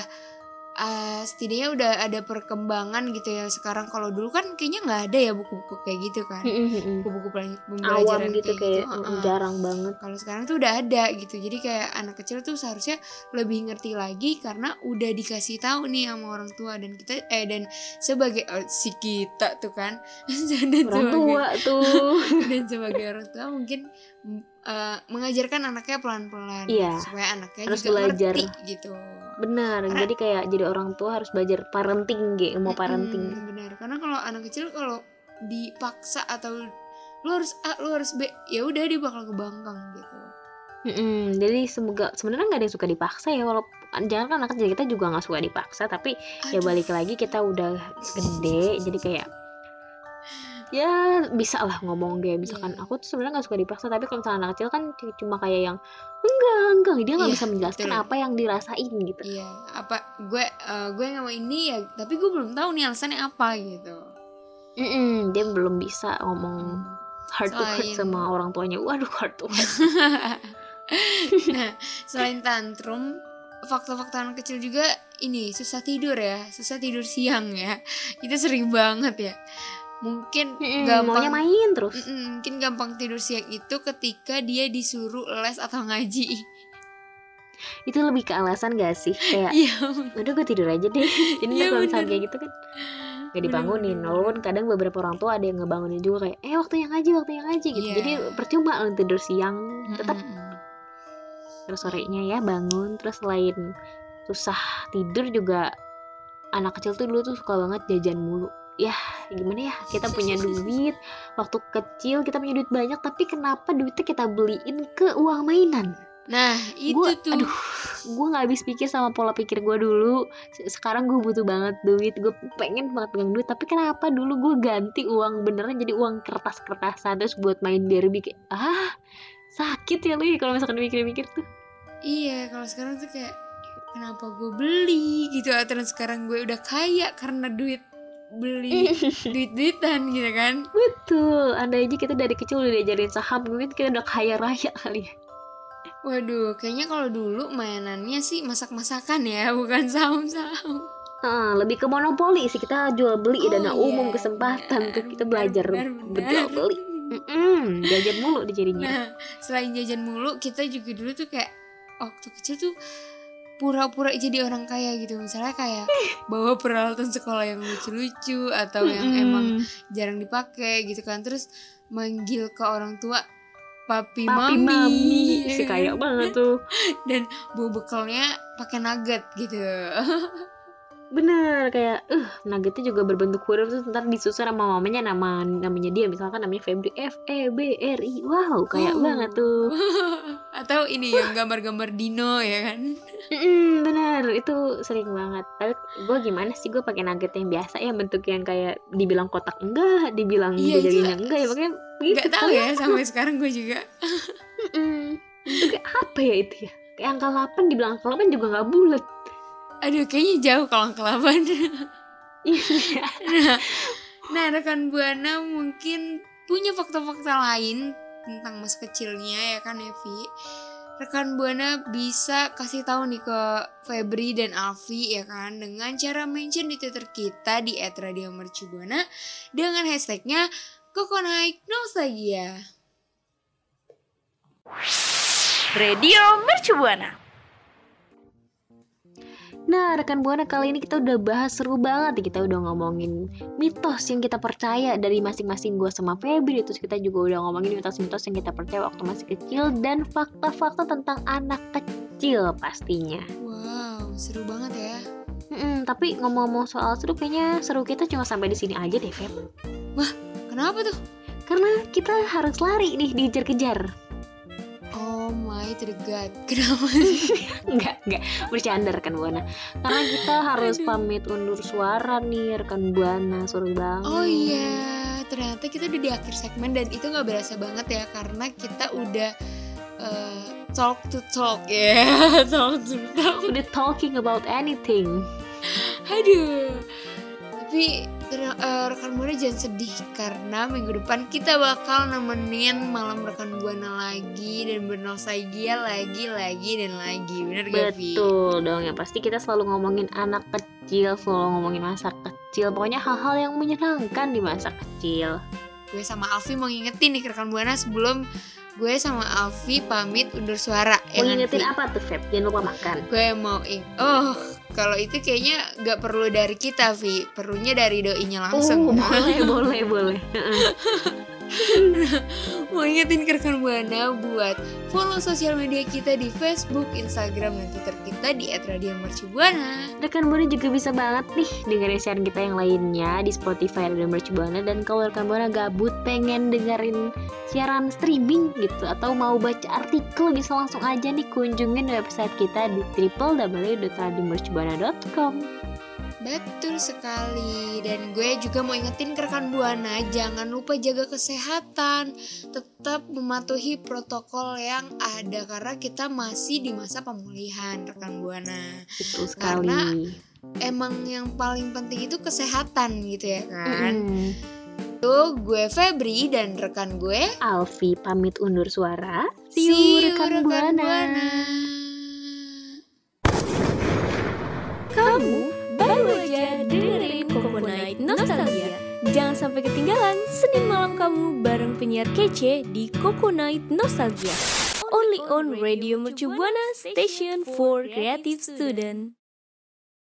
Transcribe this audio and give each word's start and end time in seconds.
ah, 0.78 1.22
setidaknya 1.26 1.68
udah 1.74 1.92
ada 2.06 2.20
perkembangan 2.22 3.10
gitu 3.16 3.30
ya. 3.34 3.46
Sekarang 3.50 3.90
kalau 3.90 4.14
dulu 4.14 4.30
kan 4.30 4.54
kayaknya 4.54 4.86
nggak 4.86 5.02
ada 5.10 5.20
ya 5.20 5.32
buku-buku 5.34 5.76
kayak 5.82 6.00
gitu 6.10 6.22
kan. 6.30 6.44
Buku-buku 7.02 7.30
pel- 7.34 7.58
awam 7.88 8.22
pembelajaran 8.22 8.30
gitu 8.36 8.52
kayak 8.60 8.86
mm, 8.86 8.94
Heeh. 8.94 9.20
jarang 9.26 9.56
banget. 9.64 9.94
Kalau 9.98 10.18
sekarang 10.20 10.44
tuh 10.46 10.56
udah 10.62 10.72
ada 10.80 11.04
gitu. 11.16 11.36
Jadi 11.40 11.58
kayak 11.64 11.88
anak 11.98 12.16
kecil 12.22 12.44
tuh 12.46 12.56
seharusnya 12.60 12.98
lebih 13.34 13.72
ngerti 13.72 13.98
lagi 13.98 14.38
karena 14.44 14.76
udah 14.86 15.12
dikasih 15.16 15.58
tahu 15.58 15.90
nih 15.90 16.12
sama 16.12 16.26
orang 16.30 16.52
tua 16.54 16.78
dan 16.78 16.92
kita 16.94 17.26
eh 17.32 17.46
dan 17.50 17.66
sebagai 18.04 18.46
oh, 18.52 18.66
si 18.70 18.94
kita 19.02 19.58
tuh 19.58 19.74
kan. 19.74 19.98
Dan 20.70 20.86
orang 20.92 21.10
sebagai 21.10 21.16
tua 21.16 21.46
tuh. 21.64 22.18
dan 22.52 22.64
sebagai 22.68 23.06
orang 23.10 23.28
tua 23.32 23.46
mungkin 23.50 23.80
eh, 24.62 24.98
mengajarkan 25.08 25.62
anaknya 25.65 25.98
pelan-pelan 25.98 26.65
Iya. 26.67 27.00
supaya 27.00 27.26
anaknya 27.34 27.63
Harus 27.67 27.82
juga 27.82 27.93
belajar. 28.06 28.34
ngerti 28.36 28.45
gitu 28.67 28.91
benar 29.39 29.88
jadi 29.88 30.13
kayak 30.13 30.43
jadi 30.52 30.67
orang 30.67 31.00
tua 31.00 31.15
harus 31.15 31.32
belajar 31.32 31.63
parenting 31.72 32.36
gitu 32.36 32.60
mau 32.60 32.76
parenting 32.76 33.32
Mm-mm, 33.32 33.48
benar 33.48 33.72
karena 33.80 33.95
kalau 33.95 34.19
anak 34.19 34.43
kecil 34.43 34.67
kalau 34.67 35.00
dipaksa 35.41 36.28
atau 36.28 36.67
lu 37.19 37.30
harus 37.30 37.56
A 37.63 37.80
lu 37.80 37.88
harus 37.89 38.12
B 38.13 38.28
ya 38.48 38.67
udah 38.67 38.84
dia 38.84 39.00
bakal 39.00 39.24
kebangkang 39.26 39.80
gitu 39.95 40.17
Mm-mm, 40.80 41.36
jadi 41.36 41.67
semoga 41.67 42.12
sebenarnya 42.13 42.45
nggak 42.48 42.60
ada 42.60 42.65
yang 42.67 42.76
suka 42.76 42.88
dipaksa 42.88 43.28
ya 43.32 43.43
walau 43.43 43.63
jangan 44.06 44.28
kan 44.28 44.38
anak 44.38 44.50
kecil 44.52 44.67
kita 44.69 44.84
juga 44.86 45.06
nggak 45.08 45.24
suka 45.24 45.39
dipaksa 45.39 45.84
tapi 45.88 46.19
ya 46.48 46.60
Aduh. 46.60 46.67
balik 46.67 46.88
lagi 46.88 47.15
kita 47.15 47.39
udah 47.39 47.80
gede 48.13 48.80
jadi 48.82 49.00
kayak 49.00 49.28
ya 50.70 50.92
bisa 51.30 51.62
lah 51.62 51.82
ngomong 51.82 52.20
kayak 52.20 52.40
misalkan 52.40 52.72
Iya. 52.72 52.82
aku 52.82 52.98
tuh 52.98 53.08
sebenarnya 53.08 53.34
nggak 53.36 53.48
suka 53.48 53.58
dipaksa 53.58 53.86
tapi 53.88 54.06
kalau 54.06 54.20
misalnya 54.20 54.38
anak 54.40 54.50
kecil 54.54 54.70
kan 54.70 54.84
cuma 55.16 55.36
kayak 55.38 55.62
yang 55.66 55.78
enggak 56.20 56.62
enggak 56.72 56.96
dia 57.00 57.16
nggak 57.16 57.26
Iya, 57.26 57.36
bisa 57.36 57.46
menjelaskan 57.48 57.88
betul. 57.88 58.02
apa 58.02 58.14
yang 58.16 58.32
dirasain 58.34 58.92
gitu 58.94 59.22
Iya, 59.24 59.48
apa 59.74 59.96
gue 60.22 60.46
eh, 60.46 60.90
gue 60.92 61.06
nggak 61.08 61.24
mau 61.24 61.34
ini 61.34 61.60
ya, 61.68 61.78
tapi 61.96 62.14
gue 62.16 62.30
belum 62.30 62.54
tahu 62.54 62.70
nih 62.72 62.84
alasannya 62.86 63.20
apa 63.20 63.48
gitu. 63.58 63.98
Mm-mm, 64.76 65.34
dia 65.34 65.44
belum 65.44 65.76
bisa 65.76 66.16
ngomong 66.22 66.86
to 67.28 67.34
heart 67.36 67.52
Selain- 67.52 67.98
sama 67.98 68.26
orang 68.28 68.50
tuanya 68.50 68.78
waduh 68.78 69.10
heart 69.10 69.36
to 69.36 69.46
heart 69.46 70.40
nah, 71.50 71.70
selain 72.06 72.42
tantrum, 72.42 73.18
fakta-fakta 73.62 74.24
anak 74.24 74.40
kecil 74.40 74.58
juga 74.58 74.82
ini 75.20 75.52
susah 75.52 75.80
tidur 75.80 76.16
ya, 76.16 76.48
susah 76.50 76.78
tidur 76.78 77.04
siang 77.04 77.52
ya. 77.52 77.78
Itu 78.18 78.34
sering 78.34 78.72
banget 78.72 79.16
ya. 79.20 79.34
Mungkin 80.00 80.56
Mm-mm, 80.56 80.84
gampang 80.86 81.28
maunya 81.28 81.32
main 81.34 81.70
terus. 81.76 81.96
Mm-mm, 82.00 82.40
mungkin 82.40 82.54
gampang 82.58 82.90
tidur 82.96 83.20
siang 83.20 83.44
itu 83.48 83.76
ketika 83.80 84.40
dia 84.40 84.68
disuruh 84.68 85.28
les 85.44 85.60
atau 85.60 85.84
ngaji. 85.84 86.28
itu 87.90 88.00
lebih 88.00 88.24
ke 88.24 88.32
alasan 88.32 88.80
gak 88.80 88.96
sih? 88.96 89.12
Kayak 89.12 89.52
Iya. 89.52 89.74
udah 90.16 90.32
gue 90.32 90.46
tidur 90.48 90.68
aja 90.68 90.88
deh. 90.88 91.04
Jadi 91.44 91.54
Iya, 91.54 91.66
kalau 91.68 91.82
misalnya 91.84 92.08
kayak 92.08 92.24
gitu 92.26 92.36
kan 92.40 92.52
gak 93.30 93.44
dibangunin. 93.44 94.00
walaupun 94.02 94.40
kadang 94.40 94.66
beberapa 94.66 95.04
orang 95.04 95.20
tua 95.20 95.38
ada 95.38 95.46
yang 95.46 95.60
ngebangunin 95.60 96.00
juga 96.00 96.26
kayak 96.26 96.38
eh 96.42 96.56
waktu 96.56 96.76
yang 96.80 96.90
ngaji 96.90 97.10
waktu 97.14 97.32
yang 97.36 97.46
ngaji 97.46 97.68
gitu. 97.70 97.86
Iya. 97.86 97.96
jadi 98.00 98.12
percuma 98.34 98.72
lo 98.80 98.90
tidur 98.94 99.20
siang. 99.20 99.56
Tetap 99.94 100.16
Mm-mm. 100.16 100.50
terus 101.66 101.80
sorenya 101.84 102.22
ya 102.26 102.38
bangun. 102.40 102.96
Terus 102.96 103.20
selain 103.20 103.76
susah 104.26 104.58
tidur 104.90 105.28
juga 105.28 105.70
anak 106.50 106.80
kecil 106.80 106.96
tuh 106.96 107.06
dulu 107.06 107.22
tuh 107.22 107.36
suka 107.36 107.54
banget 107.60 107.82
jajan 107.88 108.18
mulu 108.18 108.48
ya 108.80 108.96
gimana 109.30 109.68
ya? 109.68 109.76
Kita 109.92 110.08
punya 110.10 110.39
duit. 110.39 110.96
Waktu 111.36 111.58
kecil 111.70 112.24
kita 112.24 112.39
punya 112.39 112.56
duit 112.56 112.72
banyak 112.72 112.98
tapi 112.98 113.28
kenapa 113.28 113.76
duitnya 113.76 114.02
kita 114.02 114.24
beliin 114.26 114.88
ke 114.96 115.12
uang 115.13 115.44
mainan? 115.44 115.94
Nah, 116.30 116.54
itu 116.78 116.94
Gua- 116.94 117.18
tuh. 117.18 117.34
aduh 117.34 117.50
gue 118.06 118.26
nggak 118.30 118.44
habis 118.46 118.62
pikir 118.62 118.86
sama 118.86 119.10
pola 119.10 119.34
pikir 119.34 119.60
gue 119.60 119.76
dulu. 119.76 120.30
Se- 120.54 120.70
sekarang 120.70 121.10
gue 121.10 121.18
butuh 121.20 121.42
banget 121.42 121.74
duit. 121.82 122.13
Gue 122.15 122.32
pengen 122.56 122.94
banget 122.94 123.10
pegang 123.12 123.34
duit 123.34 123.44
tapi 123.44 123.65
kenapa 123.65 124.08
dulu 124.08 124.38
gue 124.38 124.54
ganti 124.62 125.04
uang 125.04 125.42
beneran 125.42 125.76
jadi 125.76 125.92
uang 125.92 126.22
kertas 126.22 126.62
kertasan 126.62 127.18
terus 127.18 127.34
buat 127.36 127.58
main 127.60 127.89
Barbie 127.89 128.22
kayak 128.22 128.39
ah 128.54 128.94
sakit 129.50 130.00
ya 130.00 130.13
lu 130.15 130.24
ya 130.24 130.38
kalau 130.38 130.54
misalkan 130.54 130.78
mikir-mikir 130.78 131.26
tuh. 131.34 131.42
Iya, 132.00 132.48
kalau 132.48 132.63
sekarang 132.63 132.96
tuh 132.96 133.10
kayak 133.10 133.34
kenapa 133.92 134.30
gue 134.30 134.50
beli? 134.54 135.34
Gitu 135.34 135.50
terus 135.65 135.89
sekarang 135.89 136.30
gue 136.30 136.46
udah 136.46 136.62
kaya 136.62 137.10
karena 137.18 137.50
duit 137.50 137.82
beli 138.38 138.94
duit-duitan 139.34 140.13
gitu 140.13 140.32
kan. 140.38 140.56
betul. 140.70 141.58
Anda 141.58 141.82
aja 141.82 141.96
kita 141.98 142.13
dari 142.13 142.38
kecil 142.38 142.62
udah 142.62 142.72
diajarin 142.72 143.10
saham 143.10 143.42
mungkin 143.48 143.74
kita 143.74 143.89
udah 143.89 144.06
kaya 144.06 144.36
raya 144.38 144.70
kali 144.78 145.10
ya. 145.10 145.13
Waduh, 146.00 146.56
kayaknya 146.56 146.88
kalau 146.88 147.12
dulu 147.12 147.52
mainannya 147.52 148.24
sih 148.24 148.39
masak-masakan 148.46 149.20
ya, 149.28 149.52
bukan 149.52 149.84
saham-saham. 149.92 150.80
Ah, 151.20 151.52
lebih 151.60 151.76
ke 151.76 151.88
monopoli 151.92 152.48
sih. 152.48 152.56
Kita 152.56 152.96
jual 152.96 153.20
beli 153.20 153.44
Oh, 153.44 153.52
dana 153.52 153.72
umum 153.76 154.08
iya, 154.08 154.15
kesempatan 154.15 154.82
tuh 154.96 155.04
benar, 155.04 155.12
kita 155.12 155.24
belajar 155.28 155.65
berjual 156.08 156.48
beli. 156.48 156.78
Mm-mm, 157.10 157.82
jajan 157.89 158.22
mulu 158.22 158.46
di 158.46 158.54
jadinya 158.54 158.86
Nah, 158.86 159.06
selain 159.42 159.74
jajan 159.74 160.06
mulu, 160.06 160.38
kita 160.38 160.62
juga 160.70 160.94
dulu 160.94 161.12
tuh 161.18 161.26
kayak 161.26 161.50
waktu 162.00 162.28
kecil 162.38 162.56
tuh 162.56 162.74
pura-pura 163.60 164.15
jadi 164.15 164.48
orang 164.48 164.63
kaya 164.65 164.95
gitu. 164.98 165.19
Misalnya 165.19 165.52
kayak 165.54 165.86
bawa 166.32 166.56
peralatan 166.56 167.12
sekolah 167.12 167.43
yang 167.43 167.60
lucu-lucu 167.60 168.50
atau 168.56 168.88
yang 168.88 169.12
Mm-mm. 169.12 169.24
emang 169.28 169.45
jarang 169.91 170.17
dipakai 170.17 170.88
gitu 170.88 171.04
kan. 171.04 171.19
Terus 171.22 171.52
manggil 171.91 172.48
ke 172.56 172.63
orang 172.63 172.98
tua 172.98 173.19
papi, 173.89 174.30
papi 174.30 174.56
mami, 174.56 174.65
mami 174.65 175.24
ya 175.50 175.58
si 175.60 175.63
kan? 175.65 175.69
kaya 175.76 175.91
banget 175.98 176.30
tuh 176.38 176.62
dan 177.10 177.26
bawa 177.58 177.69
bekalnya 177.74 178.24
pakai 178.56 178.80
nugget 178.80 179.28
gitu. 179.36 179.60
bener 181.10 181.69
kayak 181.69 182.06
eh 182.08 182.26
nuggetnya 182.43 182.84
juga 182.88 183.02
berbentuk 183.04 183.41
huruf 183.43 183.67
terus 183.67 183.82
ntar 183.84 184.06
disusun 184.06 184.45
sama 184.45 184.78
mamanya 184.78 185.02
nama 185.04 185.41
namanya 185.41 185.89
dia 185.89 186.06
misalkan 186.06 186.39
namanya 186.39 186.62
Febri 186.62 186.93
F 186.93 187.17
E 187.26 187.50
B 187.50 187.60
R 187.74 187.98
I 187.98 188.22
wow 188.22 188.62
kayak 188.63 188.93
Oh. 188.93 189.02
banget 189.02 189.34
tuh 189.34 189.74
Atau 190.60 190.86
ini 190.86 191.10
yang 191.10 191.34
gambar-gambar 191.38 191.89
dino 191.91 192.38
ya 192.38 192.60
kan? 192.67 192.93
Mm, 193.28 193.82
bener 193.82 194.24
itu 194.32 194.54
sering 194.80 195.10
banget 195.10 195.45
tapi 195.56 195.74
gue 196.00 196.17
gimana 196.22 196.52
sih 196.52 196.67
gue 196.67 196.80
pakai 196.80 197.02
nugget 197.02 197.34
yang 197.34 197.50
biasa 197.50 197.78
ya 197.78 197.89
bentuk 197.89 198.22
yang 198.24 198.41
kayak 198.41 198.78
dibilang 198.91 199.28
kotak 199.28 199.58
enggak 199.60 200.13
dibilang 200.13 200.54
Iya, 200.56 200.78
itu- 200.80 201.06
enggak 201.17 201.38
ya 201.38 201.48
makanya 201.48 201.72
begitu 201.98 202.17
Gak 202.19 202.32
tahu 202.32 202.50
ya 202.50 202.65
sampai 202.76 203.04
sekarang 203.10 203.38
gue 203.38 203.50
juga. 203.50 203.82
Mm-mm. 204.69 205.17
bentuknya 205.41 205.82
apa 205.82 206.19
ya 206.19 206.36
itu 206.38 206.56
ya 206.62 206.72
kayak 206.93 207.10
angka 207.15 207.28
8 207.56 207.72
dibilang 207.72 207.91
angka 207.95 208.08
8 208.12 208.28
juga 208.30 208.45
nggak 208.52 208.67
bulat 208.67 209.04
Aduh 209.80 210.06
kayaknya 210.08 210.36
jauh 210.44 210.68
kalau 210.68 210.92
8. 210.92 211.96
Iya. 212.39 213.04
nah, 213.36 213.58
nah 214.32 214.46
rekan 214.48 214.88
buana 214.88 215.44
mungkin 215.44 216.24
punya 216.48 216.72
fakta-fakta 216.72 217.36
lain 217.52 217.92
tentang 218.24 218.63
masa 218.63 218.80
kecilnya 218.80 219.58
ya 219.58 219.60
kan 219.60 219.76
Evi. 219.80 220.20
Rekan 221.00 221.39
buana 221.39 221.80
bisa 221.96 222.52
kasih 222.60 222.84
tahu 222.84 223.08
nih 223.08 223.24
ke 223.24 223.42
Febri 223.88 224.36
dan 224.36 224.52
Alfi 224.52 225.15
ya 225.15 225.24
kan 225.24 225.56
dengan 225.56 225.96
cara 225.96 226.28
mention 226.28 226.68
di 226.68 226.76
Twitter 226.76 227.08
kita 227.12 227.63
di 227.63 227.80
@radiomercubuana 227.80 229.00
dengan 229.56 229.88
hashtagnya 229.88 230.52
Kokonaik 230.92 231.63
Nostalgia. 231.72 232.60
Radio 235.80 236.20
Mercubuana. 236.44 237.29
Nah, 239.70 239.94
rekan 239.94 240.26
buana 240.26 240.50
kali 240.50 240.74
ini 240.74 240.82
kita 240.82 240.98
udah 240.98 241.22
bahas 241.22 241.54
seru 241.54 241.78
banget 241.78 242.18
nih. 242.18 242.26
Kita 242.34 242.42
udah 242.42 242.58
ngomongin 242.58 243.30
mitos 243.62 244.10
yang 244.10 244.18
kita 244.18 244.42
percaya 244.42 244.98
dari 244.98 245.22
masing-masing 245.22 245.78
gua 245.78 245.94
sama 245.94 246.18
Febri. 246.18 246.66
Terus 246.66 246.82
kita 246.82 246.98
juga 246.98 247.30
udah 247.30 247.40
ngomongin 247.46 247.78
mitos-mitos 247.78 248.26
yang 248.26 248.42
kita 248.42 248.50
percaya 248.50 248.90
waktu 248.90 249.02
masih 249.06 249.26
kecil 249.30 249.70
dan 249.78 250.10
fakta-fakta 250.10 250.90
tentang 250.90 251.22
anak 251.30 251.62
kecil 251.70 252.50
pastinya. 252.58 253.22
Wow, 253.46 254.10
seru 254.18 254.42
banget 254.50 254.74
ya. 254.74 254.98
Mm-mm, 255.54 255.86
tapi 255.86 256.18
ngomong-ngomong 256.18 256.66
soal 256.66 256.98
seru, 256.98 257.14
kayaknya 257.14 257.62
seru 257.62 257.86
kita 257.86 258.10
cuma 258.10 258.26
sampai 258.26 258.50
di 258.50 258.58
sini 258.58 258.74
aja 258.74 258.98
deh, 258.98 259.14
Feb. 259.14 259.34
Kenapa 260.50 260.82
tuh? 260.82 260.98
Karena 261.46 261.86
kita 261.94 262.14
harus 262.26 262.58
lari 262.58 262.98
nih, 262.98 263.14
dikejar-kejar. 263.14 264.09
Oh 265.70 265.72
my 265.72 265.78
tergat. 265.78 266.32
Kenapa? 266.50 266.86
Enggak, 267.70 267.96
enggak. 268.10 268.22
Bercanda 268.50 268.90
rekan 268.90 269.14
Buana. 269.14 269.46
Karena 269.86 270.02
kita 270.02 270.36
harus 270.50 270.82
Aduh. 270.82 270.88
pamit 270.90 271.24
undur 271.30 271.62
suara 271.62 272.18
nih 272.18 272.58
rekan 272.58 272.90
Buana. 272.90 273.46
Seru 273.46 273.78
banget. 273.78 274.10
Oh 274.10 274.26
iya, 274.26 275.22
ternyata 275.30 275.70
kita 275.70 275.86
udah 275.86 276.02
di 276.02 276.10
akhir 276.10 276.34
segmen 276.34 276.74
dan 276.74 276.90
itu 276.90 277.06
nggak 277.06 277.22
berasa 277.22 277.54
banget 277.54 277.86
ya 277.86 278.04
karena 278.18 278.50
kita 278.50 278.86
udah 278.98 279.32
eh, 280.02 280.46
talk 280.74 280.98
to 281.14 281.22
talk 281.30 281.62
ya, 281.70 282.18
talk 282.50 282.82
to 282.90 282.98
talk. 283.14 283.46
Udah 283.46 283.66
talking 283.70 284.18
about 284.18 284.42
anything. 284.50 285.22
Aduh, 286.10 286.74
tapi 287.54 288.10
eh, 288.38 288.86
rekan 288.94 289.18
buana 289.18 289.34
jangan 289.34 289.58
sedih 289.58 289.96
karena 290.13 290.70
minggu 290.70 291.02
depan 291.02 291.26
kita 291.34 291.58
bakal 291.58 292.06
nemenin 292.06 292.94
malam 292.94 293.26
rekan 293.26 293.58
buana 293.58 294.10
lagi 294.10 294.70
dan 294.70 294.86
bernostalgia 294.86 295.82
lagi, 295.82 296.30
lagi 296.30 296.72
dan 296.86 296.94
lagi, 296.94 297.38
bener 297.42 297.65
gak 297.74 297.98
Vi? 297.98 298.13
Betul 298.13 298.62
dong 298.62 298.86
ya 298.86 298.94
pasti 298.94 299.18
kita 299.18 299.42
selalu 299.42 299.74
ngomongin 299.74 300.08
anak 300.13 300.46
kecil, 300.54 301.18
selalu 301.18 301.48
ngomongin 301.58 301.82
masa 301.82 302.13
kecil. 302.22 302.70
Pokoknya 302.70 303.02
hal-hal 303.02 303.50
yang 303.50 303.54
menyenangkan 303.58 304.30
di 304.30 304.42
masa 304.44 304.70
kecil. 304.78 305.42
Gue 305.89 306.06
sama 306.06 306.30
Alfi 306.30 306.54
mau 306.54 306.70
ngingetin 306.70 307.18
nih 307.18 307.34
rekan 307.34 307.50
buana 307.50 307.74
sebelum 307.74 308.22
gue 308.78 308.94
sama 309.02 309.26
Alfi 309.42 309.82
pamit 309.82 310.30
undur 310.38 310.56
suara. 310.56 311.02
ya 311.10 311.26
Mau 311.26 311.26
kan, 311.26 311.34
ngingetin 311.34 311.65
apa 311.65 311.84
tuh 311.89 312.04
Feb? 312.06 312.22
Jangan 312.30 312.46
lupa 312.46 312.62
makan. 312.62 312.96
gue 313.10 313.28
mau 313.34 313.60
ing 313.65 313.82
oh 313.98 314.59
kalau 314.80 314.96
itu 314.96 315.20
kayaknya 315.20 315.60
nggak 315.84 316.00
perlu 316.00 316.32
dari 316.32 316.56
kita 316.56 316.96
Vi 316.96 317.28
perlunya 317.28 317.76
dari 317.76 318.00
doinya 318.00 318.48
langsung 318.48 318.88
Oh, 318.88 318.96
boleh, 318.96 319.38
boleh, 319.44 319.82
boleh. 319.84 320.20
Mau 322.74 322.86
ingetin 322.86 323.26
ke 323.26 323.34
rekan 323.38 323.62
buana 323.62 324.14
buat 324.14 324.58
follow 324.94 325.18
sosial 325.18 325.58
media 325.58 325.82
kita 325.86 326.18
di 326.18 326.30
Facebook, 326.30 326.86
Instagram, 326.94 327.58
dan 327.58 327.68
Twitter 327.74 327.96
kita 328.06 328.34
di 328.38 328.54
@radiomercubuana. 328.54 329.98
Rekan 330.02 330.30
Buana 330.30 330.46
juga 330.46 330.70
bisa 330.70 330.92
banget 330.94 331.26
nih 331.34 331.50
dengerin 331.66 332.00
siaran 332.00 332.24
kita 332.26 332.42
yang 332.46 332.56
lainnya 332.58 333.22
di 333.26 333.32
Spotify 333.34 333.90
dan 333.90 334.10
Mercu 334.10 334.34
Buana 334.34 334.62
dan 334.62 334.84
kalau 334.86 335.10
rekan 335.10 335.28
Buana 335.28 335.50
gabut 335.50 335.94
pengen 336.06 336.52
dengerin 336.54 337.12
siaran 337.50 337.90
streaming 337.90 338.54
gitu 338.62 338.86
atau 338.86 339.18
mau 339.18 339.42
baca 339.42 339.66
artikel 339.70 340.34
bisa 340.34 340.54
langsung 340.54 340.82
aja 340.86 341.10
nih 341.10 341.26
kunjungin 341.34 341.90
website 341.90 342.32
kita 342.38 342.70
di 342.70 342.86
www.radiomercubuana.com. 343.18 345.34
Betul 346.30 346.78
sekali 346.78 347.82
Dan 347.82 348.13
gue 348.13 348.38
juga 348.38 348.62
mau 348.62 348.78
ingetin 348.78 349.18
ke 349.18 349.26
rekan 349.26 349.50
Buana 349.50 349.98
Jangan 350.13 350.46
lupa 350.46 350.78
jaga 350.78 351.10
kesehatan 351.10 352.13
Tetap 352.54 353.10
mematuhi 353.10 353.82
protokol 353.82 354.62
yang 354.62 354.86
ada 355.02 355.50
Karena 355.50 355.74
kita 355.82 356.06
masih 356.06 356.62
di 356.62 356.72
masa 356.78 357.02
pemulihan 357.02 357.82
rekan 357.89 358.22
Buana 358.22 358.86
Betul 358.94 359.26
Karena 359.34 359.89
sekali. 359.89 360.13
emang 360.62 361.04
yang 361.04 361.36
paling 361.36 361.76
penting 361.76 362.08
itu 362.08 362.15
kesehatan 362.15 363.04
gitu 363.04 363.28
ya 363.28 363.44
kan. 363.52 363.92
Mm-mm. 364.08 364.32
Tuh 365.00 365.36
gue 365.36 365.72
Febri 365.72 366.28
dan 366.28 366.60
rekan 366.60 367.00
gue. 367.00 367.24
Alfi 367.39 367.96
pamit 367.96 368.36
undur 368.44 368.68
suara. 368.68 369.24
See 369.48 369.72
you, 369.72 370.12
rekan, 370.12 370.44
Buana. 370.44 371.08
Kamu 374.92 375.59
baru 375.89 376.13
aja 376.21 376.62
dengerin 376.69 377.25
Night 377.65 377.97
Nostalgia. 377.97 378.78
Jangan 379.10 379.34
sampai 379.34 379.65
ketinggalan 379.65 380.17
Senin 380.30 380.69
malam 380.69 380.93
kamu 380.93 381.41
bareng 381.41 381.73
penyiar 381.82 382.06
kece 382.13 382.62
di 382.69 382.93
Coco 382.93 383.34
Night 383.34 383.65
Nostalgia. 383.73 384.34
Only 384.93 385.21
on 385.25 385.58
Radio 385.58 385.97
Mercu 385.97 386.30
Station 386.78 387.41
for 387.41 387.89
Creative 387.89 388.38
Student. 388.38 389.19